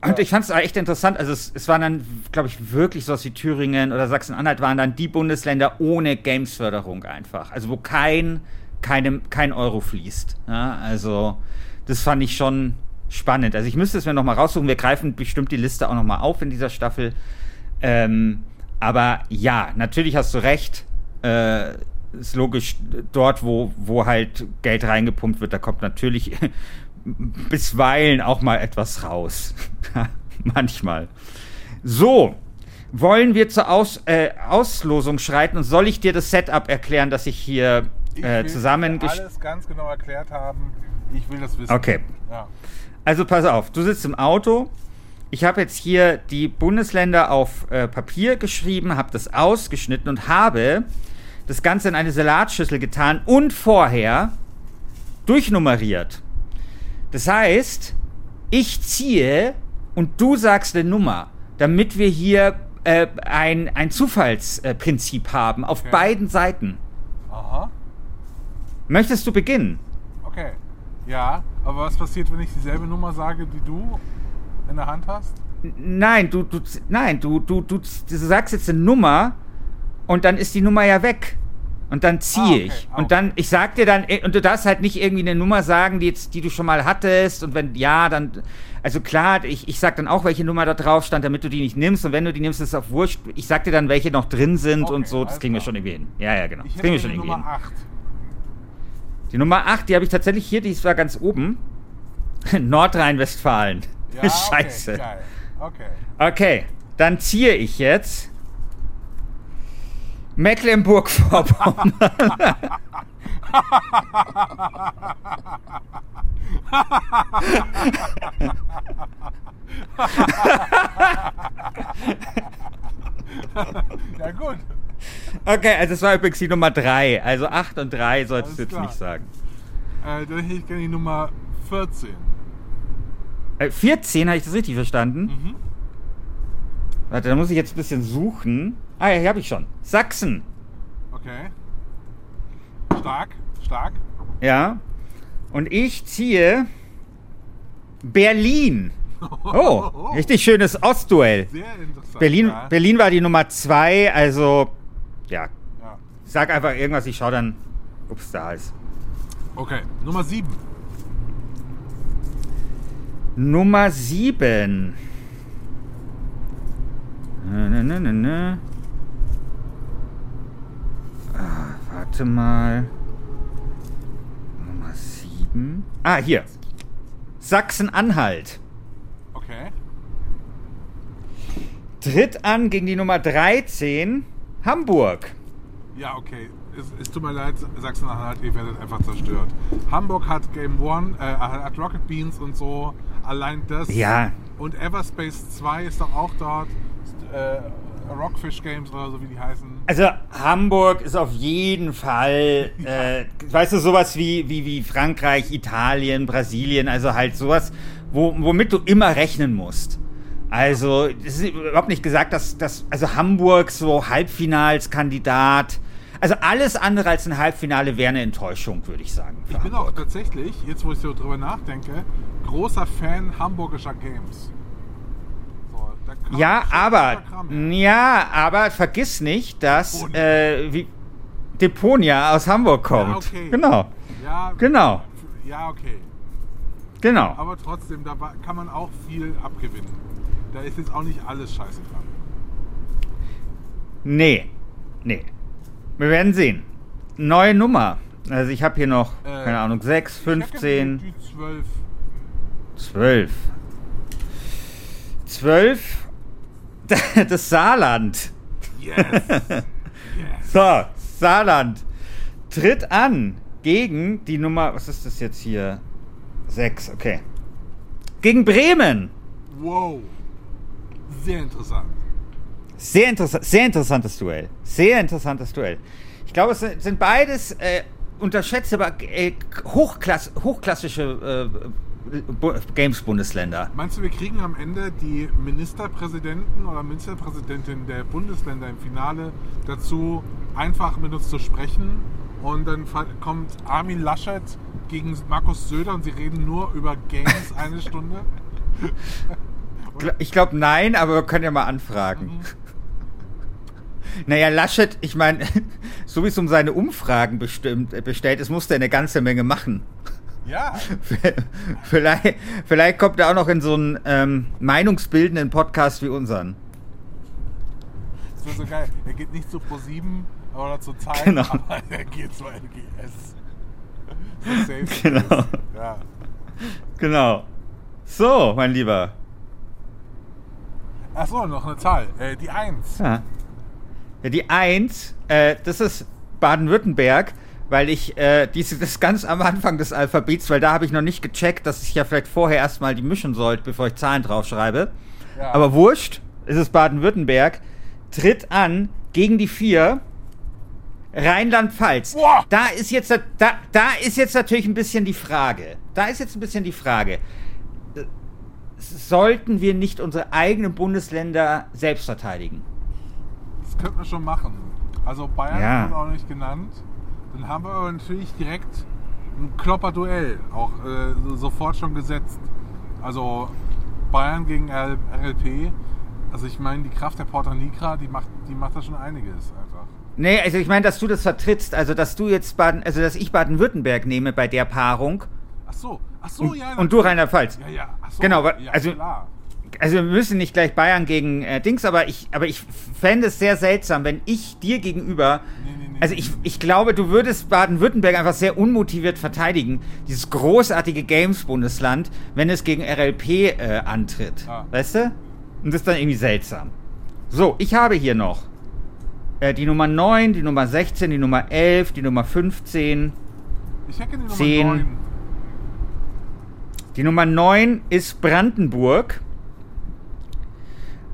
Und 0.07 0.19
ich 0.19 0.29
fand 0.29 0.43
es 0.43 0.49
echt 0.49 0.77
interessant. 0.77 1.17
Also, 1.17 1.31
es, 1.31 1.51
es 1.53 1.67
waren 1.67 1.81
dann, 1.81 2.05
glaube 2.31 2.47
ich, 2.47 2.71
wirklich 2.71 3.05
sowas 3.05 3.25
wie 3.25 3.31
Thüringen 3.31 3.91
oder 3.91 4.07
Sachsen-Anhalt 4.07 4.61
waren 4.61 4.77
dann 4.77 4.95
die 4.95 5.07
Bundesländer 5.07 5.79
ohne 5.79 6.15
Games-Förderung 6.15 7.03
einfach. 7.03 7.51
Also, 7.51 7.69
wo 7.69 7.77
kein, 7.77 8.41
keine, 8.81 9.19
kein 9.29 9.53
Euro 9.53 9.79
fließt. 9.79 10.37
Ja, 10.47 10.77
also, 10.77 11.37
das 11.85 12.01
fand 12.01 12.23
ich 12.23 12.37
schon 12.37 12.75
spannend. 13.09 13.55
Also, 13.55 13.67
ich 13.67 13.75
müsste 13.75 13.97
es 13.97 14.05
mir 14.05 14.13
nochmal 14.13 14.35
raussuchen. 14.35 14.67
Wir 14.67 14.75
greifen 14.75 15.15
bestimmt 15.15 15.51
die 15.51 15.57
Liste 15.57 15.89
auch 15.89 15.95
nochmal 15.95 16.19
auf 16.19 16.41
in 16.41 16.49
dieser 16.49 16.69
Staffel. 16.69 17.13
Ähm, 17.81 18.43
aber 18.79 19.21
ja, 19.29 19.69
natürlich 19.75 20.15
hast 20.15 20.33
du 20.33 20.39
recht. 20.39 20.85
Äh, 21.23 21.73
ist 22.19 22.35
logisch, 22.35 22.77
dort, 23.11 23.43
wo, 23.43 23.73
wo 23.77 24.05
halt 24.05 24.45
Geld 24.61 24.83
reingepumpt 24.83 25.41
wird, 25.41 25.53
da 25.53 25.59
kommt 25.59 25.81
natürlich 25.81 26.31
bisweilen 27.49 28.21
auch 28.21 28.41
mal 28.41 28.57
etwas 28.57 29.03
raus. 29.03 29.53
Manchmal. 30.43 31.07
So, 31.83 32.35
wollen 32.91 33.33
wir 33.33 33.49
zur 33.49 33.69
Aus, 33.69 34.01
äh, 34.05 34.29
Auslosung 34.47 35.19
schreiten 35.19 35.57
und 35.57 35.63
soll 35.63 35.87
ich 35.87 35.99
dir 35.99 36.13
das 36.13 36.31
Setup 36.31 36.69
erklären, 36.69 37.09
das 37.09 37.25
ich 37.25 37.37
hier 37.37 37.87
äh, 38.21 38.45
ich 38.45 38.51
zusammen... 38.51 38.99
alles 39.01 39.39
ganz 39.39 39.67
genau 39.67 39.89
erklärt 39.89 40.31
haben. 40.31 40.71
Ich 41.13 41.29
will 41.29 41.39
das 41.39 41.57
wissen. 41.57 41.73
Okay. 41.73 41.99
Ja. 42.29 42.47
Also 43.05 43.23
pass 43.25 43.45
auf, 43.45 43.71
du 43.71 43.83
sitzt 43.83 44.03
im 44.03 44.15
Auto, 44.15 44.69
ich 45.29 45.43
habe 45.43 45.61
jetzt 45.61 45.77
hier 45.77 46.17
die 46.17 46.47
Bundesländer 46.47 47.31
auf 47.31 47.69
äh, 47.71 47.87
Papier 47.87 48.35
geschrieben, 48.35 48.95
habe 48.95 49.11
das 49.11 49.33
ausgeschnitten 49.33 50.09
und 50.09 50.27
habe 50.27 50.83
das 51.47 51.61
Ganze 51.61 51.87
in 51.87 51.95
eine 51.95 52.11
Salatschüssel 52.11 52.79
getan 52.79 53.21
und 53.25 53.53
vorher 53.53 54.33
durchnummeriert. 55.25 56.21
Das 57.11 57.27
heißt, 57.27 57.95
ich 58.49 58.81
ziehe 58.81 59.55
und 59.95 60.19
du 60.19 60.35
sagst 60.35 60.75
eine 60.75 60.87
Nummer, 60.87 61.29
damit 61.57 61.97
wir 61.97 62.07
hier 62.07 62.59
äh, 62.83 63.07
ein, 63.25 63.75
ein 63.75 63.91
Zufallsprinzip 63.91 65.33
haben 65.33 65.65
auf 65.65 65.81
okay. 65.81 65.91
beiden 65.91 66.27
Seiten. 66.27 66.77
Aha. 67.29 67.69
Möchtest 68.87 69.25
du 69.27 69.31
beginnen? 69.31 69.79
Okay. 70.23 70.51
Ja, 71.07 71.43
aber 71.63 71.85
was 71.85 71.97
passiert, 71.97 72.31
wenn 72.31 72.41
ich 72.41 72.53
dieselbe 72.53 72.85
Nummer 72.85 73.13
sage, 73.13 73.47
die 73.47 73.61
du 73.65 73.99
in 74.69 74.75
der 74.75 74.85
Hand 74.85 75.07
hast? 75.07 75.33
Nein, 75.77 76.29
du, 76.29 76.43
du, 76.43 76.59
nein, 76.89 77.19
du, 77.19 77.39
du, 77.39 77.61
du, 77.61 77.77
du 77.77 78.17
sagst 78.17 78.53
jetzt 78.53 78.69
eine 78.69 78.79
Nummer 78.79 79.33
und 80.05 80.25
dann 80.25 80.37
ist 80.37 80.53
die 80.53 80.61
Nummer 80.61 80.83
ja 80.83 81.01
weg. 81.01 81.37
Und 81.89 82.03
dann 82.03 82.19
ziehe 82.19 82.43
ah, 82.43 82.49
okay. 82.49 82.65
ich. 82.65 82.87
Und 82.97 83.11
dann, 83.11 83.31
ich 83.35 83.47
sag 83.47 83.75
dir 83.75 83.85
dann, 83.85 84.05
und 84.23 84.35
du 84.35 84.41
darfst 84.41 84.65
halt 84.65 84.81
nicht 84.81 85.01
irgendwie 85.01 85.23
eine 85.23 85.35
Nummer 85.35 85.63
sagen, 85.63 85.99
die, 85.99 86.07
jetzt, 86.07 86.33
die 86.33 86.41
du 86.41 86.49
schon 86.49 86.65
mal 86.65 86.83
hattest. 86.83 87.43
Und 87.43 87.53
wenn 87.53 87.75
ja, 87.75 88.09
dann, 88.09 88.31
also 88.83 88.99
klar, 88.99 89.45
ich, 89.45 89.69
ich 89.69 89.79
sag 89.79 89.95
dann 89.95 90.07
auch, 90.07 90.25
welche 90.25 90.43
Nummer 90.43 90.65
da 90.65 90.73
drauf 90.73 91.05
stand, 91.05 91.23
damit 91.23 91.45
du 91.45 91.49
die 91.49 91.61
nicht 91.61 91.77
nimmst. 91.77 92.05
Und 92.05 92.11
wenn 92.11 92.25
du 92.25 92.33
die 92.33 92.41
nimmst, 92.41 92.59
ist 92.59 92.69
es 92.69 92.75
auch 92.75 92.89
wurscht. 92.89 93.21
Ich 93.35 93.47
sag 93.47 93.63
dir 93.63 93.71
dann, 93.71 93.87
welche 93.87 94.11
noch 94.11 94.25
drin 94.25 94.57
sind 94.57 94.83
okay, 94.83 94.93
und 94.93 95.07
so. 95.07 95.23
Das 95.23 95.39
kriegen 95.39 95.53
wir 95.53 95.61
schon 95.61 95.75
irgendwie 95.75 95.93
hin. 95.93 96.07
Ja, 96.19 96.35
ja, 96.35 96.47
genau. 96.47 96.65
Ich 96.65 96.73
das 96.73 96.81
kriegen 96.81 96.93
wir 96.93 96.99
schon 96.99 97.11
irgendwie 97.11 97.29
Nummer 97.29 97.53
hin. 97.53 97.63
8. 97.63 97.73
Die 99.31 99.37
Nummer 99.37 99.67
8, 99.67 99.89
die 99.89 99.95
habe 99.95 100.03
ich 100.03 100.11
tatsächlich 100.11 100.45
hier, 100.45 100.61
die 100.61 100.71
ist 100.71 100.81
zwar 100.81 100.95
ganz 100.95 101.17
oben. 101.21 101.57
Nordrhein-Westfalen. 102.59 103.81
Ja, 104.21 104.29
Scheiße. 104.29 104.93
Okay, 104.93 105.03
okay. 105.59 105.83
Okay, 106.19 106.65
dann 106.97 107.19
ziehe 107.19 107.53
ich 107.55 107.79
jetzt 107.79 108.29
Mecklenburg-Vorpommern. 110.37 111.93
ja 124.19 124.31
gut. 124.31 124.57
Okay, 125.43 125.75
also 125.79 125.93
es 125.95 126.01
war 126.01 126.15
übrigens 126.15 126.39
die 126.39 126.47
Nummer 126.47 126.71
3. 126.71 127.23
Also 127.23 127.47
8 127.47 127.79
und 127.79 127.93
3 127.93 128.25
solltest 128.25 128.57
du 128.57 128.61
jetzt 128.63 128.69
klar. 128.71 128.81
nicht 128.83 128.93
sagen. 128.93 129.25
Äh, 130.05 130.25
dann 130.25 130.39
hätte 130.39 130.53
ich 130.53 130.67
gerne 130.67 130.81
die 130.83 130.87
Nummer 130.87 131.29
14. 131.69 132.09
14, 133.71 134.27
habe 134.27 134.37
ich 134.37 134.43
das 134.43 134.53
richtig 134.53 134.75
verstanden? 134.75 135.21
Mhm. 135.21 135.55
Warte, 137.09 137.29
da 137.29 137.35
muss 137.35 137.49
ich 137.49 137.55
jetzt 137.55 137.73
ein 137.73 137.77
bisschen 137.77 138.03
suchen. 138.03 138.77
Ah 138.99 139.09
ja, 139.09 139.19
hier 139.19 139.29
habe 139.29 139.39
ich 139.39 139.47
schon. 139.47 139.67
Sachsen. 139.81 140.43
Okay. 141.11 141.49
Stark, 142.99 143.29
stark. 143.63 143.93
Ja. 144.41 144.79
Und 145.51 145.71
ich 145.71 146.05
ziehe 146.05 146.65
Berlin. 148.03 148.91
Oh, 149.43 150.11
richtig 150.13 150.43
schönes 150.43 150.81
Ostduell. 150.83 151.47
Sehr 151.49 151.73
interessant. 151.81 152.19
Berlin, 152.19 152.47
ja. 152.49 152.67
Berlin 152.67 152.99
war 152.99 153.09
die 153.09 153.19
Nummer 153.19 153.49
2, 153.49 154.13
also 154.13 154.69
ja. 155.27 155.47
ja. 155.81 155.97
sag 156.23 156.51
einfach 156.51 156.75
irgendwas, 156.75 157.07
ich 157.07 157.17
schau 157.17 157.31
dann, 157.31 157.55
ob 158.09 158.19
es 158.19 158.29
da 158.29 158.51
ist. 158.51 158.75
Okay, 159.55 159.81
Nummer 160.05 160.23
7. 160.23 160.47
Nummer 163.37 163.89
7. 163.89 164.93
Ne, 167.49 167.69
ne, 167.83 167.99
ne, 167.99 168.13
ne. 168.13 168.59
Ah, 171.37 171.75
warte 171.93 172.25
mal. 172.25 172.85
Nummer 174.65 174.93
7. 174.93 175.83
Ah, 176.03 176.17
hier. 176.17 176.43
Sachsen-Anhalt. 177.39 178.59
Okay. 179.33 179.71
Tritt 182.01 182.43
an 182.43 182.69
gegen 182.69 182.85
die 182.85 182.95
Nummer 182.95 183.19
13. 183.19 184.25
Hamburg. 184.65 185.33
Ja, 185.95 186.15
okay. 186.17 186.49
Es, 186.77 186.93
es 186.99 187.11
tut 187.11 187.23
mir 187.23 187.31
leid, 187.31 187.55
Sachsen-Anhalt, 187.79 188.39
ihr 188.43 188.53
werdet 188.53 188.79
einfach 188.79 189.01
zerstört. 189.01 189.49
Hamburg 189.89 190.27
hat 190.27 190.53
Game 190.53 190.79
One, 190.81 191.15
äh, 191.19 191.23
hat 191.23 191.77
Rocket 191.79 192.05
Beans 192.07 192.37
und 192.39 192.55
so. 192.55 192.93
Allein 193.23 193.63
das. 193.67 193.93
Ja. 193.93 194.31
Und 194.57 194.79
Everspace 194.79 195.57
2 195.57 195.85
ist 195.85 196.01
doch 196.01 196.13
auch 196.15 196.31
dort. 196.37 196.67
Äh, 197.33 197.59
Rockfish 198.09 198.61
Games 198.61 198.91
oder 198.91 199.11
so, 199.11 199.21
wie 199.21 199.27
die 199.27 199.39
heißen. 199.39 199.67
Also 199.87 200.09
Hamburg 200.31 201.01
ist 201.01 201.15
auf 201.15 201.31
jeden 201.33 201.93
Fall, 201.93 202.71
äh, 202.83 203.25
weißt 203.51 203.73
du, 203.73 203.79
sowas 203.79 204.15
wie, 204.15 204.47
wie, 204.49 204.65
wie 204.65 204.83
Frankreich, 204.83 205.51
Italien, 205.51 206.25
Brasilien, 206.25 206.87
also 206.87 207.13
halt 207.13 207.35
sowas, 207.35 207.71
wo, 208.11 208.35
womit 208.37 208.73
du 208.73 208.79
immer 208.85 209.15
rechnen 209.15 209.53
musst. 209.53 209.99
Also, 210.49 211.09
es 211.25 211.39
ist 211.39 211.49
überhaupt 211.49 211.89
nicht 211.89 212.01
gesagt, 212.01 212.31
dass, 212.31 212.57
dass 212.57 212.85
also 212.89 213.15
Hamburg 213.15 213.69
so 213.69 214.07
Halbfinalskandidat, 214.07 215.79
Also 216.21 216.35
alles 216.39 216.75
andere 216.77 217.09
als 217.09 217.27
ein 217.27 217.37
Halbfinale 217.37 217.97
wäre 217.97 218.09
eine 218.09 218.21
Enttäuschung, 218.21 218.87
würde 218.87 219.03
ich 219.03 219.13
sagen. 219.13 219.37
Ich 219.49 219.57
bin 219.57 219.73
auch 219.73 219.79
Hamburg. 219.79 219.97
tatsächlich, 219.97 220.53
jetzt 220.65 220.85
wo 220.85 220.93
ich 220.93 220.99
so 220.99 221.13
drüber 221.13 221.37
nachdenke, 221.37 222.05
großer 222.45 222.85
Fan 222.85 223.37
hamburgischer 223.37 223.93
Games. 223.93 224.51
Ja, 226.31 226.63
aber, 226.71 227.21
ja, 227.49 228.27
aber 228.33 228.71
vergiss 228.71 229.21
nicht, 229.21 229.61
dass 229.63 229.99
Deponia. 229.99 230.19
äh, 230.19 230.73
wie, 230.73 230.87
Deponia 231.61 232.35
aus 232.35 232.47
Hamburg 232.47 232.83
kommt. 232.83 233.09
Ja, 233.09 233.17
okay. 233.17 233.49
Genau, 233.49 233.85
Ja, 234.23 234.51
genau, 234.57 235.01
ja, 235.45 235.69
okay. 235.69 235.97
genau. 237.01 237.33
Aber 237.37 237.55
trotzdem, 237.57 238.03
da 238.03 238.15
kann 238.45 238.55
man 238.55 238.69
auch 238.69 238.89
viel 239.07 239.33
abgewinnen. 239.43 239.93
Da 240.53 240.61
ist 240.61 240.77
jetzt 240.77 240.93
auch 240.93 241.03
nicht 241.03 241.19
alles 241.25 241.53
scheiße 241.55 241.81
dran. 241.91 242.03
Nee, 244.03 244.49
nee. 245.03 245.25
Wir 245.97 246.09
werden 246.09 246.33
sehen. 246.33 246.63
Neue 247.17 247.53
Nummer. 247.53 247.97
Also 248.29 248.51
ich 248.51 248.61
habe 248.63 248.75
hier 248.75 248.87
noch, 248.87 249.13
Äh, 249.23 249.43
keine 249.43 249.59
Ahnung, 249.59 249.81
6, 249.81 250.11
Ich 250.19 250.25
hätte 250.25 250.41
15, 250.41 250.97
Die, 250.99 251.05
die 251.11 251.35
12. 251.35 251.65
12. 252.75 253.31
12. 255.25 256.06
Das 257.29 257.49
Saarland. 257.49 258.31
Yes. 258.79 258.95
yes. 259.29 259.63
So, 260.53 260.83
Saarland 261.19 261.83
tritt 262.49 262.89
an 262.91 263.37
gegen 263.63 264.23
die 264.25 264.37
Nummer, 264.37 264.73
was 264.73 264.87
ist 264.87 265.05
das 265.05 265.19
jetzt 265.19 265.39
hier? 265.39 265.81
6, 266.47 266.91
okay. 266.91 267.19
Gegen 268.21 268.45
Bremen. 268.45 269.09
Wow. 269.59 269.99
Sehr 271.23 271.39
interessant. 271.39 271.87
Sehr, 272.77 273.09
interessa 273.09 273.41
sehr 273.41 273.65
interessantes 273.65 274.17
Duell. 274.17 274.49
Sehr 274.63 274.99
interessantes 274.99 275.51
Duell. 275.51 275.77
Ich 276.25 276.33
glaube, 276.33 276.51
es 276.53 276.59
sind- 276.59 276.99
beides 276.99 277.51
äh, 277.53 277.83
unterschätzte, 278.19 278.75
aber 278.75 278.93
äh, 279.01 279.33
hochklass 279.65 280.31
hochklassische 280.43 281.49
äh, 281.53 281.67
Games-Bundesländer. 282.75 283.71
Meinst 283.75 283.97
du, 283.97 284.01
wir 284.01 284.09
kriegen 284.09 284.39
am 284.39 284.55
Ende 284.55 284.91
die 284.91 285.29
Ministerpräsidenten 285.43 286.65
oder 286.65 286.83
Ministerpräsidentin 286.83 287.87
der 287.87 288.03
Bundesländer 288.03 288.69
im 288.69 288.77
Finale 288.77 289.31
dazu, 289.65 290.23
einfach 290.55 290.97
mit 290.97 291.13
uns 291.13 291.29
zu 291.29 291.39
sprechen? 291.39 291.99
Und 292.43 292.65
dann 292.67 292.85
kommt 293.19 293.51
Armin 293.65 294.01
Laschet 294.01 294.43
gegen 294.87 295.17
Markus 295.27 295.69
Söder 295.69 295.93
und 295.93 296.03
sie 296.03 296.11
reden 296.11 296.45
nur 296.45 296.71
über 296.73 296.95
Games 297.09 297.53
eine 297.55 297.81
Stunde? 297.81 298.21
Ich 300.19 300.31
glaube 300.31 300.55
nein, 300.55 300.93
aber 300.93 301.15
wir 301.15 301.23
können 301.23 301.43
ja 301.43 301.49
mal 301.49 301.63
anfragen. 301.63 302.29
Naja, 304.25 304.49
Laschet, 304.49 304.97
ich 305.01 305.15
meine, 305.15 305.45
so 306.05 306.23
wie 306.23 306.29
es 306.29 306.37
um 306.37 306.47
seine 306.47 306.73
Umfragen 306.73 307.37
bestimmt, 307.37 307.93
äh, 307.93 308.01
bestellt 308.01 308.39
ist, 308.39 308.49
muss 308.49 308.67
der 308.67 308.75
eine 308.75 308.89
ganze 308.89 309.21
Menge 309.21 309.43
machen. 309.43 309.83
Ja, 310.47 310.73
vielleicht, 311.83 312.35
vielleicht 312.65 312.97
kommt 312.99 313.19
er 313.19 313.29
auch 313.29 313.33
noch 313.33 313.49
in 313.49 313.59
so 313.59 313.73
einen 313.73 313.99
ähm, 314.05 314.47
meinungsbildenden 314.59 315.49
Podcast 315.49 316.01
wie 316.01 316.07
unseren. 316.07 316.55
das 318.35 318.45
wäre 318.45 318.55
so 318.55 318.65
geil. 318.65 318.89
Er 319.05 319.13
geht 319.13 319.33
nicht 319.33 319.51
zu 319.51 319.57
Pro7 319.57 320.23
oder 320.55 320.79
zu 320.79 320.93
Zeit, 320.93 321.25
Genau. 321.25 321.41
aber 321.49 321.81
er 321.89 322.05
geht 322.05 322.33
zu 322.33 322.45
LGS. 322.45 323.35
Genau. 325.03 325.43
Ja. 325.75 325.97
Genau. 326.97 327.43
So, 328.05 328.53
mein 328.55 328.71
Lieber. 328.71 329.11
Achso, 331.13 331.45
noch 331.45 331.65
eine 331.65 331.75
Zahl. 331.77 332.07
Äh, 332.17 332.37
die 332.37 332.49
1. 332.49 332.99
Ja. 332.99 333.21
Ja, 334.23 334.29
die 334.29 334.49
1, 334.49 335.15
äh, 335.27 335.57
das 335.63 335.81
ist 335.81 336.05
Baden-Württemberg, 336.39 337.33
weil 337.69 337.89
ich 337.89 338.17
äh, 338.17 338.47
diese, 338.47 338.77
das 338.77 338.99
ganz 338.99 339.25
am 339.25 339.41
Anfang 339.41 339.77
des 339.77 339.91
Alphabets, 339.93 340.49
weil 340.49 340.59
da 340.59 340.71
habe 340.71 340.85
ich 340.85 340.91
noch 340.91 341.01
nicht 341.01 341.21
gecheckt, 341.21 341.65
dass 341.65 341.83
ich 341.83 341.93
ja 341.95 342.05
vielleicht 342.05 342.27
vorher 342.27 342.57
erstmal 342.57 342.95
die 342.95 343.01
mischen 343.01 343.33
sollte, 343.33 343.63
bevor 343.63 343.87
ich 343.87 343.95
Zahlen 343.95 344.23
draufschreibe. 344.23 344.91
Ja. 345.37 345.53
Aber 345.53 345.73
wurscht, 345.73 346.21
es 346.45 346.55
ist 346.55 346.71
Baden-Württemberg, 346.71 347.61
tritt 348.11 348.51
an 348.51 348.89
gegen 349.13 349.37
die 349.37 349.47
4 349.47 349.99
Rheinland-Pfalz. 351.13 352.13
Boah! 352.13 352.45
Da 352.49 352.67
ist 352.67 352.91
jetzt 352.91 353.11
da, 353.11 353.51
da 353.71 353.87
ist 354.05 354.17
jetzt 354.17 354.35
natürlich 354.35 354.65
ein 354.65 354.73
bisschen 354.73 355.03
die 355.03 355.13
Frage. 355.13 355.77
Da 355.93 356.05
ist 356.05 356.19
jetzt 356.19 356.35
ein 356.35 356.39
bisschen 356.39 356.63
die 356.63 356.71
Frage. 356.71 357.19
Sollten 358.77 359.59
wir 359.59 359.73
nicht 359.73 359.99
unsere 359.99 360.31
eigenen 360.31 360.73
Bundesländer 360.75 361.65
selbst 361.73 362.05
verteidigen? 362.05 362.61
Das 363.63 363.77
könnten 363.77 363.97
wir 363.97 364.05
schon 364.05 364.23
machen. 364.23 364.53
Also 365.05 365.27
Bayern 365.27 365.59
Ja. 365.61 365.89
wurde 365.89 365.95
auch 365.95 366.07
nicht 366.11 366.27
genannt. 366.27 366.71
Dann 367.33 367.47
haben 367.47 367.63
wir 367.65 367.71
aber 367.71 367.91
natürlich 367.91 368.33
direkt 368.33 368.85
ein 369.39 369.55
Klopper-Duell 369.57 370.39
auch 370.53 370.71
äh, 370.85 371.13
so- 371.23 371.35
sofort 371.35 371.77
schon 371.77 371.93
gesetzt. 371.93 372.39
Also 373.01 373.49
Bayern 374.11 374.45
gegen 374.47 374.69
RLP. 374.71 375.71
Also 376.31 376.47
ich 376.47 376.59
meine, 376.59 376.83
die 376.83 376.89
Kraft 376.89 377.19
der 377.19 377.25
Porta 377.25 377.53
Nigra, 377.53 377.97
die 377.97 378.07
macht, 378.07 378.27
die 378.49 378.55
macht 378.55 378.75
da 378.75 378.81
schon 378.81 378.95
einiges 378.95 379.53
einfach. 379.61 379.85
Nee, 380.17 380.39
also 380.41 380.57
ich 380.57 380.67
meine, 380.67 380.81
dass 380.81 380.97
du 380.99 381.07
das 381.07 381.21
vertrittst, 381.21 381.75
also 381.75 381.93
dass 381.93 382.15
du 382.15 382.27
jetzt 382.27 382.57
Baden, 382.57 382.81
also 382.83 383.01
dass 383.01 383.15
ich 383.15 383.31
Baden-Württemberg 383.31 384.05
nehme 384.07 384.33
bei 384.33 384.47
der 384.47 384.65
Paarung 384.65 385.23
Ach 385.67 385.73
so, 385.73 385.99
ach 386.21 386.29
so, 386.29 386.53
ja. 386.55 386.75
und 386.77 386.91
du 386.91 386.99
Rheinland-Pfalz. 387.01 387.59
Ja, 387.61 387.67
ja, 387.67 387.89
ach 388.01 388.11
so, 388.11 388.21
Genau, 388.21 388.43
ja, 388.47 388.71
also- 388.71 388.93
klar. 388.93 389.27
Also 389.79 389.95
wir 389.95 390.03
müssen 390.03 390.37
nicht 390.37 390.53
gleich 390.53 390.73
Bayern 390.73 391.05
gegen 391.05 391.43
äh, 391.43 391.59
Dings, 391.61 391.83
aber 391.85 392.07
ich, 392.07 392.29
aber 392.31 392.47
ich 392.47 392.61
fände 392.99 393.27
es 393.27 393.37
sehr 393.37 393.57
seltsam, 393.57 394.03
wenn 394.05 394.21
ich 394.25 394.57
dir 394.59 394.79
gegenüber, 394.79 395.41
nee, 395.63 395.71
nee, 395.77 395.86
also 395.99 396.13
ich, 396.15 396.31
ich 396.43 396.59
glaube, 396.59 396.93
du 396.93 397.09
würdest 397.09 397.49
Baden-Württemberg 397.49 398.17
einfach 398.17 398.33
sehr 398.33 398.57
unmotiviert 398.57 399.17
verteidigen, 399.17 399.81
dieses 400.07 400.29
großartige 400.29 401.03
Games-Bundesland, 401.03 402.11
wenn 402.35 402.49
es 402.49 402.63
gegen 402.63 402.83
RLP 402.83 403.29
äh, 403.29 403.81
antritt, 403.85 404.45
Ja. 404.47 404.65
weißt 404.71 404.95
du? 404.95 405.11
Und 405.63 405.73
das 405.73 405.81
ist 405.81 405.87
dann 405.87 405.97
irgendwie 405.97 406.15
seltsam. 406.15 406.69
So, 407.29 407.55
ich 407.57 407.73
habe 407.73 407.95
hier 407.95 408.15
noch 408.15 408.43
äh, 409.39 409.53
die 409.53 409.65
Nummer 409.65 409.87
9, 409.87 410.33
die 410.33 410.41
Nummer 410.43 410.67
16, 410.67 411.09
die 411.11 411.17
Nummer 411.17 411.51
11, 411.51 411.91
die 411.93 412.01
Nummer 412.01 412.23
15, 412.23 413.11
Ich 413.89 413.99
hätte 413.99 414.11
die 414.11 414.17
Nummer 414.17 414.33
Zehn. 414.33 414.67
9. 414.67 414.85
Die 416.95 417.03
Nummer 417.03 417.25
9 417.25 417.81
ist 417.89 418.21
Brandenburg. 418.21 419.21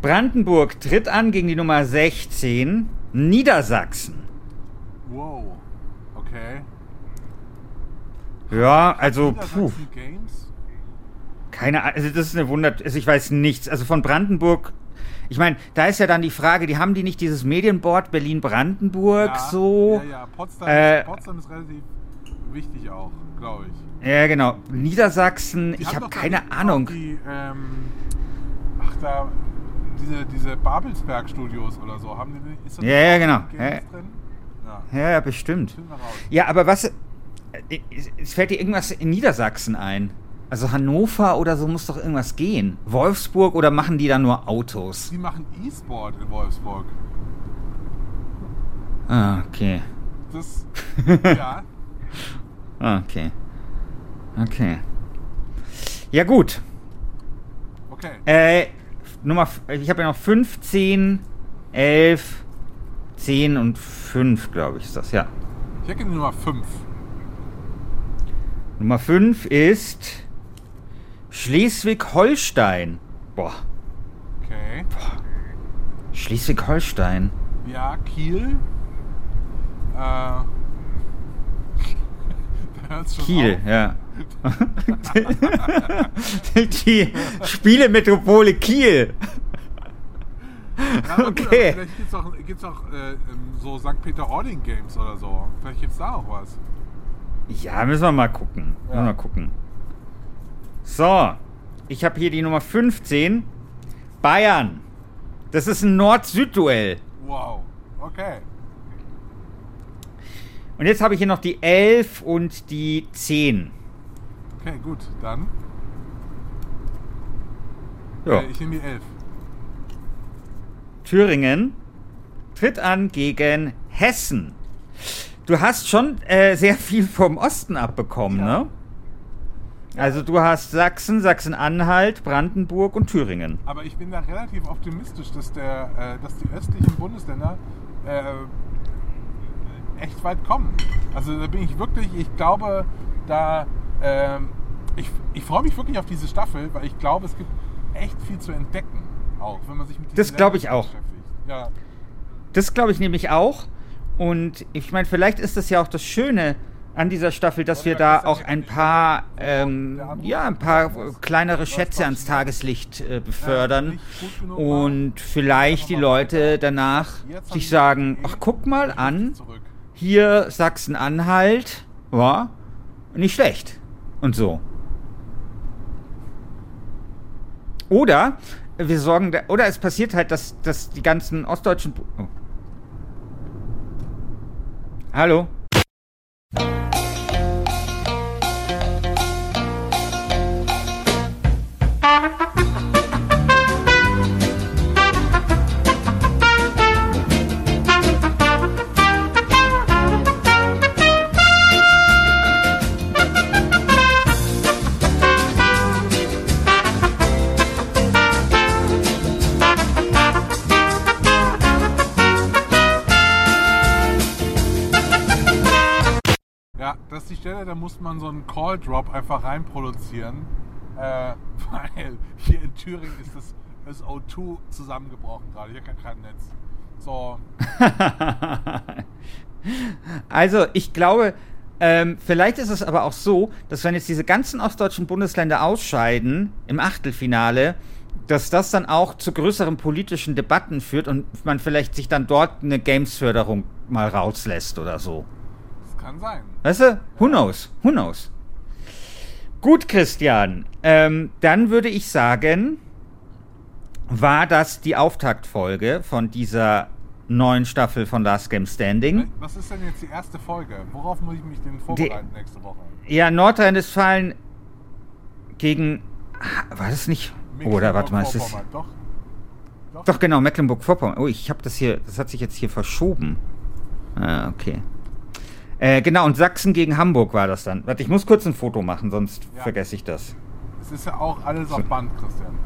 Brandenburg 0.01 0.79
tritt 0.81 1.07
an 1.07 1.31
gegen 1.31 1.47
die 1.47 1.55
Nummer 1.55 1.85
16, 1.85 2.87
Niedersachsen. 3.13 4.15
Wow. 5.13 5.57
Okay. 6.15 6.61
Ja, 8.51 8.95
also, 8.97 9.31
puh, 9.33 9.71
keine 11.51 11.81
Ahnung, 11.83 11.95
also 11.95 12.09
das 12.09 12.27
ist 12.27 12.35
eine 12.35 12.47
Wunder, 12.47 12.75
also 12.83 12.97
ich 12.97 13.07
weiß 13.07 13.31
nichts. 13.31 13.67
Also 13.69 13.85
von 13.85 14.01
Brandenburg, 14.01 14.73
ich 15.29 15.37
meine, 15.37 15.55
da 15.73 15.85
ist 15.87 15.99
ja 15.99 16.07
dann 16.07 16.21
die 16.21 16.29
Frage, 16.29 16.67
die 16.67 16.77
haben 16.77 16.93
die 16.93 17.03
nicht 17.03 17.21
dieses 17.21 17.43
Medienboard 17.43 18.11
Berlin-Brandenburg 18.11 19.29
Ja, 19.33 19.39
so? 19.39 20.01
Ja, 20.03 20.09
ja. 20.09 20.27
Potsdam, 20.35 20.67
Äh, 20.67 20.99
ist, 20.99 21.05
Potsdam 21.05 21.39
ist 21.39 21.49
relativ 21.49 21.83
wichtig 22.51 22.89
auch, 22.89 23.11
glaube 23.39 23.65
ich. 23.67 24.07
Ja, 24.07 24.27
genau. 24.27 24.57
Niedersachsen, 24.71 25.73
Die 25.73 25.81
ich 25.83 25.95
habe 25.95 26.09
keine 26.09 26.51
Ahnung. 26.51 26.87
Die, 26.87 27.17
ähm, 27.27 27.85
ach, 28.81 28.95
da, 29.01 29.29
diese, 29.99 30.25
diese 30.25 30.57
Babelsberg-Studios 30.57 31.79
oder 31.81 31.97
so, 31.97 32.15
haben 32.17 32.33
die 32.33 32.49
nicht- 32.49 32.65
ist 32.65 32.77
da 32.79 32.83
Ja, 32.85 32.97
ja, 32.97 33.17
genau. 33.17 33.39
Ja. 33.57 33.79
drin? 33.79 34.05
Ja, 34.91 34.99
Ja, 34.99 35.09
ja, 35.11 35.19
bestimmt. 35.19 35.75
Ja, 36.29 36.47
aber 36.47 36.65
was. 36.67 36.85
äh, 36.85 36.91
Es 38.17 38.33
fällt 38.33 38.49
dir 38.51 38.59
irgendwas 38.59 38.91
in 38.91 39.09
Niedersachsen 39.09 39.75
ein? 39.75 40.11
Also 40.49 40.71
Hannover 40.71 41.37
oder 41.37 41.57
so 41.57 41.67
muss 41.67 41.87
doch 41.87 41.97
irgendwas 41.97 42.35
gehen. 42.35 42.77
Wolfsburg 42.85 43.55
oder 43.55 43.71
machen 43.71 43.97
die 43.97 44.07
da 44.07 44.19
nur 44.19 44.47
Autos? 44.47 45.09
Die 45.09 45.17
machen 45.17 45.45
E-Sport 45.65 46.15
in 46.21 46.29
Wolfsburg. 46.29 46.85
Ah, 49.07 49.39
okay. 49.47 49.81
Das, 50.31 50.65
ja, 51.23 51.63
Ah, 52.79 52.99
okay. 52.99 53.31
Okay. 54.41 54.79
Ja, 56.11 56.23
gut. 56.23 56.61
okay. 57.91 58.11
Äh, 58.25 58.67
Nummer. 59.23 59.47
Ich 59.69 59.89
habe 59.89 60.01
ja 60.01 60.07
noch 60.09 60.15
15, 60.15 61.19
11, 61.71 62.42
10 63.23 63.57
und 63.57 63.77
5, 63.77 64.51
glaube 64.51 64.77
ich, 64.79 64.85
ist 64.85 64.97
das, 64.97 65.11
ja. 65.11 65.27
Ich 65.83 65.89
hätte 65.89 66.03
die 66.03 66.09
Nummer 66.09 66.33
5. 66.33 66.65
Nummer 68.79 68.99
5 68.99 69.45
ist 69.45 70.25
Schleswig-Holstein. 71.29 72.99
Boah, 73.35 73.53
Okay. 74.43 74.85
Schleswig-Holstein. 76.11 77.31
Ja, 77.65 77.97
Kiel. 77.97 78.57
Äh, 79.97 80.41
Kiel, 83.25 83.55
auf. 83.55 83.67
ja. 83.67 83.95
Die 86.85 87.13
Spielemetropole 87.43 88.53
Kiel. 88.55 89.13
Ja, 90.77 91.13
aber 91.13 91.25
gut, 91.31 91.47
Okay. 91.47 91.69
aber 91.69 91.73
vielleicht 91.83 91.97
gibt 91.97 92.07
es 92.09 92.15
auch, 92.15 92.33
gibt's 92.45 92.63
auch 92.63 92.91
äh, 92.91 93.11
ähm, 93.13 93.17
so 93.59 93.77
St. 93.77 94.01
Peter-Ording 94.01 94.63
Games 94.63 94.97
oder 94.97 95.15
so. 95.17 95.47
Vielleicht 95.61 95.79
gibt 95.81 95.91
es 95.91 95.97
da 95.99 96.15
auch 96.15 96.27
was. 96.27 96.57
Ja, 97.49 97.85
müssen 97.85 98.01
wir 98.03 98.11
mal 98.11 98.27
gucken. 98.29 98.75
Müssen 98.83 98.89
wir 98.89 98.95
Ja. 98.95 99.01
mal 99.03 99.13
gucken. 99.13 99.51
So, 100.83 101.33
ich 101.87 102.03
habe 102.03 102.19
hier 102.19 102.29
die 102.31 102.41
Nummer 102.41 102.61
15. 102.61 103.43
Bayern. 104.21 104.79
Das 105.51 105.67
ist 105.67 105.83
ein 105.83 105.95
Nord-Süd-Duell. 105.95 106.97
Wow. 107.27 107.61
Okay. 107.99 108.39
Und 110.77 110.85
jetzt 110.87 111.01
habe 111.01 111.13
ich 111.13 111.19
hier 111.19 111.27
noch 111.27 111.39
die 111.39 111.61
11 111.61 112.21
und 112.23 112.69
die 112.71 113.07
10. 113.11 113.71
Okay, 114.59 114.79
gut. 114.83 114.97
Dann. 115.21 115.47
Ja. 118.25 118.39
Äh, 118.39 118.45
ich 118.47 118.59
nehme 118.59 118.71
die 118.75 118.81
11. 118.81 119.01
Thüringen 121.13 121.73
tritt 122.55 122.79
an 122.79 123.09
gegen 123.09 123.73
Hessen. 123.89 124.53
Du 125.45 125.59
hast 125.61 125.87
schon 125.87 126.19
äh, 126.23 126.55
sehr 126.55 126.73
viel 126.73 127.05
vom 127.05 127.37
Osten 127.37 127.77
abbekommen, 127.77 128.39
Ja. 128.39 128.45
ne? 128.63 128.67
Also 129.95 130.23
du 130.23 130.39
hast 130.39 130.71
Sachsen, 130.71 131.21
Sachsen-Anhalt, 131.21 132.23
Brandenburg 132.23 132.95
und 132.95 133.11
Thüringen. 133.11 133.59
Aber 133.67 133.83
ich 133.83 133.95
bin 133.95 134.09
da 134.09 134.21
relativ 134.21 134.67
optimistisch, 134.67 135.29
dass, 135.31 135.51
der, 135.53 135.91
äh, 135.95 136.23
dass 136.23 136.35
die 136.37 136.49
östlichen 136.49 136.95
Bundesländer 136.95 137.59
äh, 138.07 138.23
echt 140.03 140.23
weit 140.23 140.43
kommen. 140.45 140.73
Also 141.13 141.39
da 141.39 141.45
bin 141.45 141.61
ich 141.61 141.77
wirklich, 141.77 142.09
ich 142.17 142.35
glaube, 142.37 142.85
da. 143.27 143.67
ähm, 144.01 144.49
ich 144.95 145.11
ich 145.33 145.43
freue 145.43 145.61
mich 145.61 145.77
wirklich 145.77 145.99
auf 145.99 146.05
diese 146.05 146.27
Staffel, 146.27 146.71
weil 146.73 146.85
ich 146.85 146.97
glaube, 146.97 147.25
es 147.27 147.37
gibt 147.37 147.49
echt 147.93 148.19
viel 148.23 148.39
zu 148.39 148.51
entdecken. 148.51 148.82
Auch 149.43 149.59
wenn 149.67 149.77
man 149.77 149.87
sich 149.87 149.99
mit 149.99 150.17
Das 150.17 150.35
glaube 150.35 150.57
ich 150.57 150.69
auch. 150.69 150.87
Ja. 151.47 151.69
Das 152.53 152.73
glaube 152.73 152.91
ich 152.91 152.99
nämlich 152.99 153.29
auch. 153.29 153.65
Und 154.17 154.65
ich 154.73 154.91
meine, 154.91 155.05
vielleicht 155.05 155.39
ist 155.39 155.57
das 155.57 155.69
ja 155.69 155.81
auch 155.81 155.87
das 155.87 156.03
Schöne 156.03 156.55
an 156.95 157.09
dieser 157.09 157.31
Staffel, 157.31 157.63
dass 157.63 157.85
wir 157.85 157.95
da 157.95 158.23
auch 158.23 158.43
ein 158.43 158.63
paar, 158.63 159.23
ähm, 159.37 159.99
ja, 160.21 160.43
ein 160.43 160.59
paar 160.59 160.91
kleinere 161.21 161.65
Schätze 161.65 162.05
ans 162.05 162.25
Tageslicht 162.25 163.01
äh, 163.01 163.19
befördern 163.19 163.99
und 164.55 165.19
vielleicht 165.19 165.89
die 165.89 165.95
Leute 165.95 166.59
danach 166.59 167.09
sich 167.51 167.67
sagen, 167.69 168.19
ach 168.23 168.37
guck 168.39 168.67
mal 168.67 168.91
an, 168.91 169.33
hier 169.93 170.51
Sachsen-Anhalt, 170.51 171.85
ja, 172.11 172.51
nicht 173.15 173.33
schlecht 173.33 173.79
und 174.21 174.35
so. 174.35 174.59
Oder 177.89 178.37
wir 178.87 178.99
sorgen, 178.99 179.31
da, 179.31 179.41
oder 179.47 179.65
es 179.67 179.77
passiert 179.77 180.13
halt, 180.13 180.31
dass, 180.31 180.59
dass 180.61 180.89
die 180.89 181.03
ganzen 181.03 181.45
ostdeutschen. 181.45 181.93
Oh. 182.17 182.27
Hallo? 185.13 185.47
Muss 217.83 217.99
man 217.99 218.17
so 218.17 218.29
einen 218.29 218.47
Call 218.47 218.79
Drop 218.79 219.13
einfach 219.13 219.43
reinproduzieren. 219.43 220.45
Äh, 220.97 221.33
weil 221.71 222.17
hier 222.37 222.61
in 222.61 222.73
Thüringen 222.75 223.19
ist 223.21 223.35
das, 223.35 223.53
das 223.85 224.01
O2 224.03 224.57
zusammengebrochen 224.69 225.51
gerade. 225.53 225.73
Hier 225.73 225.81
kein 225.81 225.97
kein 226.01 226.21
Netz. 226.21 226.49
So, 226.99 227.37
Also, 230.29 230.67
ich 230.71 230.93
glaube, 230.93 231.33
ähm, 231.81 232.17
vielleicht 232.25 232.57
ist 232.57 232.69
es 232.69 232.83
aber 232.83 233.03
auch 233.03 233.11
so, 233.11 233.51
dass 233.67 233.83
wenn 233.83 233.95
jetzt 233.95 234.07
diese 234.07 234.23
ganzen 234.23 234.61
ostdeutschen 234.61 235.05
Bundesländer 235.05 235.63
ausscheiden 235.63 236.53
im 236.67 236.79
Achtelfinale, 236.79 237.75
dass 238.27 238.49
das 238.49 238.71
dann 238.71 238.85
auch 238.85 239.15
zu 239.15 239.33
größeren 239.33 239.75
politischen 239.75 240.35
Debatten 240.35 240.79
führt 240.79 241.09
und 241.09 241.25
man 241.43 241.59
vielleicht 241.59 241.95
sich 241.95 242.07
dann 242.07 242.27
dort 242.27 242.63
eine 242.63 242.79
Games-Förderung 242.79 243.65
mal 243.89 244.07
rauslässt 244.07 244.79
oder 244.79 244.99
so. 244.99 245.25
Kann 246.03 246.19
sein. 246.19 246.41
Weißt 246.63 246.81
du? 246.81 246.99
Who 247.19 247.27
knows? 247.27 247.71
Who 247.81 247.91
knows? 247.91 248.31
Gut, 249.61 249.87
Christian. 249.87 250.65
Ähm, 250.83 251.31
dann 251.39 251.69
würde 251.69 251.87
ich 251.89 252.07
sagen, 252.07 252.77
war 254.09 254.45
das 254.45 254.81
die 254.81 254.95
Auftaktfolge 254.95 256.01
von 256.03 256.29
dieser 256.29 256.89
neuen 257.29 257.65
Staffel 257.65 258.05
von 258.05 258.23
Last 258.23 258.49
Game 258.49 258.65
Standing. 258.65 259.31
Was 259.39 259.55
ist 259.55 259.71
denn 259.71 259.83
jetzt 259.85 260.01
die 260.01 260.07
erste 260.07 260.37
Folge? 260.37 260.75
Worauf 260.91 261.21
muss 261.21 261.35
ich 261.35 261.43
mich 261.43 261.61
denn 261.61 261.79
vorbereiten 261.79 262.27
nächste 262.33 262.61
Woche? 262.61 262.79
Ja, 263.07 263.31
Nordrhein-Westfalen 263.31 264.35
gegen. 265.57 266.03
War 266.69 266.89
das 266.89 267.07
nicht? 267.07 267.33
Oder 267.63 267.93
warte 267.93 268.11
mal, 268.11 268.23
ist 268.23 268.35
das. 268.35 268.53
Mecklenburg-Vorpommern, 268.53 268.93
Doch. 269.93 270.03
Doch, 270.05 270.19
genau, 270.19 270.41
Mecklenburg-Vorpommern. 270.41 271.17
Oh, 271.17 271.27
ich 271.27 271.49
habe 271.49 271.61
das 271.61 271.75
hier. 271.75 272.01
Das 272.05 272.19
hat 272.19 272.29
sich 272.29 272.41
jetzt 272.41 272.55
hier 272.55 272.69
verschoben. 272.69 273.37
Ah, 274.15 274.49
okay. 274.49 274.81
Äh, 275.83 276.01
genau, 276.01 276.25
und 276.25 276.37
Sachsen 276.37 276.71
gegen 276.71 276.95
Hamburg 276.95 277.33
war 277.33 277.45
das 277.45 277.65
dann. 277.65 277.85
Warte, 277.85 278.03
ich 278.03 278.07
muss 278.07 278.25
kurz 278.25 278.45
ein 278.45 278.53
Foto 278.53 278.81
machen, 278.81 279.11
sonst 279.11 279.49
Ja. 279.53 279.63
vergesse 279.63 279.95
ich 279.95 280.05
das. 280.05 280.33
Es 280.79 280.93
ist 280.93 281.05
ja 281.05 281.19
auch 281.19 281.43
alles 281.45 281.69
auf 281.73 281.83
Band, 281.83 282.09
Christian. 282.17 282.57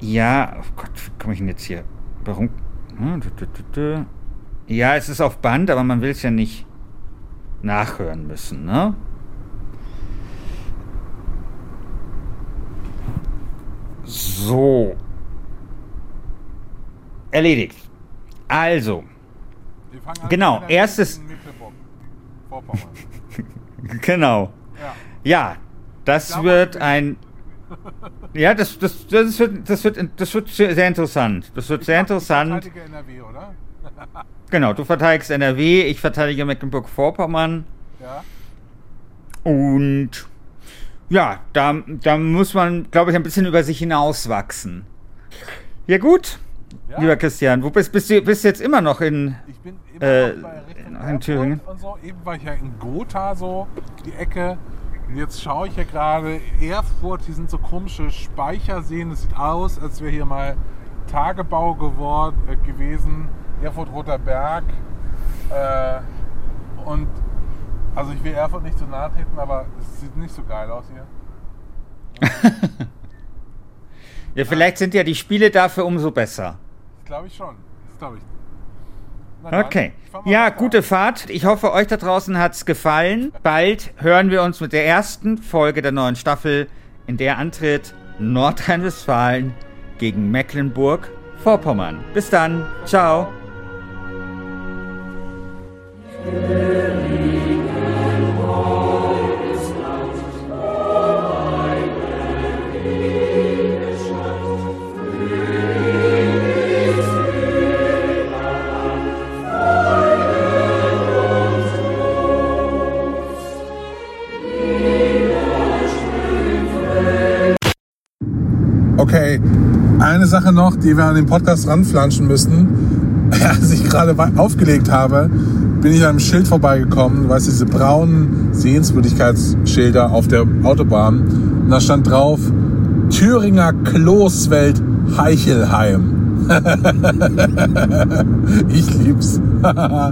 Ja, 0.00 0.56
oh 0.58 0.64
Gott, 0.74 0.90
wie 0.96 1.10
komme 1.22 1.34
ich 1.34 1.38
denn 1.38 1.46
jetzt 1.46 1.62
hier? 1.62 1.84
Warum? 2.24 2.48
Hm. 2.98 4.06
Ja, 4.66 4.96
es 4.96 5.08
ist 5.08 5.20
auf 5.20 5.38
Band, 5.38 5.70
aber 5.70 5.84
man 5.84 6.00
will 6.00 6.10
es 6.10 6.22
ja 6.22 6.32
nicht 6.32 6.66
nachhören 7.62 8.26
müssen, 8.26 8.64
ne? 8.64 8.94
So. 14.02 14.96
Erledigt. 17.30 17.78
Also, 18.48 19.04
Genau, 20.28 20.62
erstes- 20.68 21.20
genau. 24.02 24.52
Ja. 24.78 24.94
Ja, 25.22 25.56
das 26.04 26.28
glaube, 26.28 26.44
wird 26.48 26.74
wir- 26.76 26.82
ein. 26.82 27.16
Ja, 28.32 28.52
das, 28.54 28.76
das, 28.78 29.06
das, 29.06 29.38
wird, 29.38 29.68
das, 29.68 29.84
wird, 29.84 29.98
das 30.16 30.34
wird 30.34 30.48
sehr 30.48 30.74
sehr 30.74 30.88
interessant. 30.88 31.52
Das 31.54 31.68
wird 31.68 31.84
sehr 31.84 31.96
Ich 31.96 32.00
interessant. 32.00 32.50
verteidige 32.64 32.80
NRW, 32.80 33.20
oder? 33.22 33.54
Genau, 34.50 34.72
du 34.72 34.84
verteidigst 34.84 35.30
NRW, 35.30 35.82
ich 35.82 36.00
verteidige 36.00 36.44
Mecklenburg-Vorpommern. 36.44 37.64
Ja. 38.00 38.24
Und 39.48 40.10
ja, 41.08 41.38
da, 41.52 41.74
da 41.86 42.18
muss 42.18 42.52
man, 42.54 42.90
glaube 42.90 43.12
ich, 43.12 43.16
ein 43.16 43.22
bisschen 43.22 43.46
über 43.46 43.62
sich 43.62 43.78
hinauswachsen. 43.78 44.84
Ja, 45.86 45.98
gut, 45.98 46.40
Ja. 46.90 46.98
lieber 47.00 47.16
Christian, 47.16 47.62
wo 47.62 47.70
bist, 47.70 47.92
bist 47.92 48.10
du 48.10 48.20
bist 48.20 48.42
du 48.42 48.48
jetzt 48.48 48.60
immer 48.60 48.80
noch 48.80 49.00
in. 49.00 49.36
Ich 49.46 49.58
bin 49.60 49.76
immer 49.94 50.04
Äh, 50.06 50.32
noch 50.34 50.48
in 50.88 50.94
Erfurt 50.96 51.22
Thüringen. 51.22 51.60
und 51.66 51.80
so. 51.80 51.96
Eben 52.02 52.18
war 52.24 52.34
ich 52.34 52.42
ja 52.42 52.52
in 52.52 52.78
Gotha 52.78 53.34
so, 53.34 53.66
die 54.04 54.12
Ecke. 54.14 54.58
Und 55.08 55.16
jetzt 55.16 55.40
schaue 55.42 55.68
ich 55.68 55.76
ja 55.76 55.84
gerade 55.84 56.40
Erfurt, 56.60 57.22
hier 57.22 57.34
sind 57.34 57.48
so 57.50 57.58
komische 57.58 58.10
Speicherseen. 58.10 59.10
Es 59.12 59.22
sieht 59.22 59.36
aus, 59.38 59.80
als 59.80 60.00
wäre 60.00 60.10
hier 60.10 60.24
mal 60.24 60.56
Tagebau 61.10 61.74
geworden, 61.74 62.36
äh, 62.48 62.56
gewesen. 62.56 63.28
Erfurt 63.62 63.90
Roter 63.92 64.18
Berg. 64.18 64.64
Äh, 65.50 66.00
und 66.84 67.08
also 67.94 68.12
ich 68.12 68.22
will 68.24 68.32
Erfurt 68.32 68.62
nicht 68.62 68.78
zu 68.78 68.86
nahe 68.86 69.10
treten, 69.12 69.38
aber 69.38 69.66
es 69.80 70.00
sieht 70.00 70.16
nicht 70.16 70.34
so 70.34 70.42
geil 70.44 70.70
aus 70.70 70.84
hier. 70.92 71.06
Ja, 74.34 74.44
vielleicht 74.44 74.78
sind 74.78 74.94
ja 74.94 75.02
die 75.02 75.16
Spiele 75.16 75.50
dafür 75.50 75.84
umso 75.84 76.12
besser. 76.12 76.56
Glaube 77.10 77.26
ich 77.26 77.34
schon. 77.34 77.56
Das 77.88 77.98
glaube 77.98 78.18
ich. 78.18 78.22
Dann, 79.50 79.64
Okay. 79.64 79.92
Ja, 80.26 80.48
gute 80.50 80.80
Fahrt. 80.80 81.28
Ich 81.28 81.44
hoffe, 81.44 81.72
euch 81.72 81.88
da 81.88 81.96
draußen 81.96 82.38
hat's 82.38 82.66
gefallen. 82.66 83.32
Bald 83.42 83.92
hören 83.96 84.30
wir 84.30 84.44
uns 84.44 84.60
mit 84.60 84.72
der 84.72 84.86
ersten 84.86 85.36
Folge 85.36 85.82
der 85.82 85.90
neuen 85.90 86.14
Staffel, 86.14 86.68
in 87.08 87.16
der 87.16 87.36
antritt 87.38 87.94
Nordrhein-Westfalen 88.20 89.54
gegen 89.98 90.30
Mecklenburg-Vorpommern. 90.30 91.98
Bis 92.14 92.30
dann. 92.30 92.64
Ciao. 92.84 93.32
Okay, 119.00 119.40
eine 119.98 120.26
Sache 120.26 120.52
noch, 120.52 120.76
die 120.76 120.94
wir 120.94 121.06
an 121.06 121.14
den 121.14 121.24
Podcast 121.24 121.66
ranflanschen 121.66 122.28
müssen. 122.28 123.30
Als 123.48 123.72
ich 123.72 123.82
gerade 123.82 124.14
aufgelegt 124.36 124.90
habe, 124.90 125.30
bin 125.80 125.94
ich 125.94 126.02
an 126.02 126.10
einem 126.10 126.20
Schild 126.20 126.46
vorbeigekommen, 126.46 127.26
weißt 127.26 127.46
du, 127.46 127.50
diese 127.50 127.64
braunen 127.64 128.50
Sehenswürdigkeitsschilder 128.52 130.10
auf 130.10 130.28
der 130.28 130.44
Autobahn. 130.64 131.20
Und 131.62 131.70
da 131.70 131.80
stand 131.80 132.10
drauf, 132.10 132.40
Thüringer 133.08 133.72
Kloßwelt 133.72 134.82
Heichelheim. 135.16 136.48
ich 138.68 138.98
lieb's. 138.98 139.40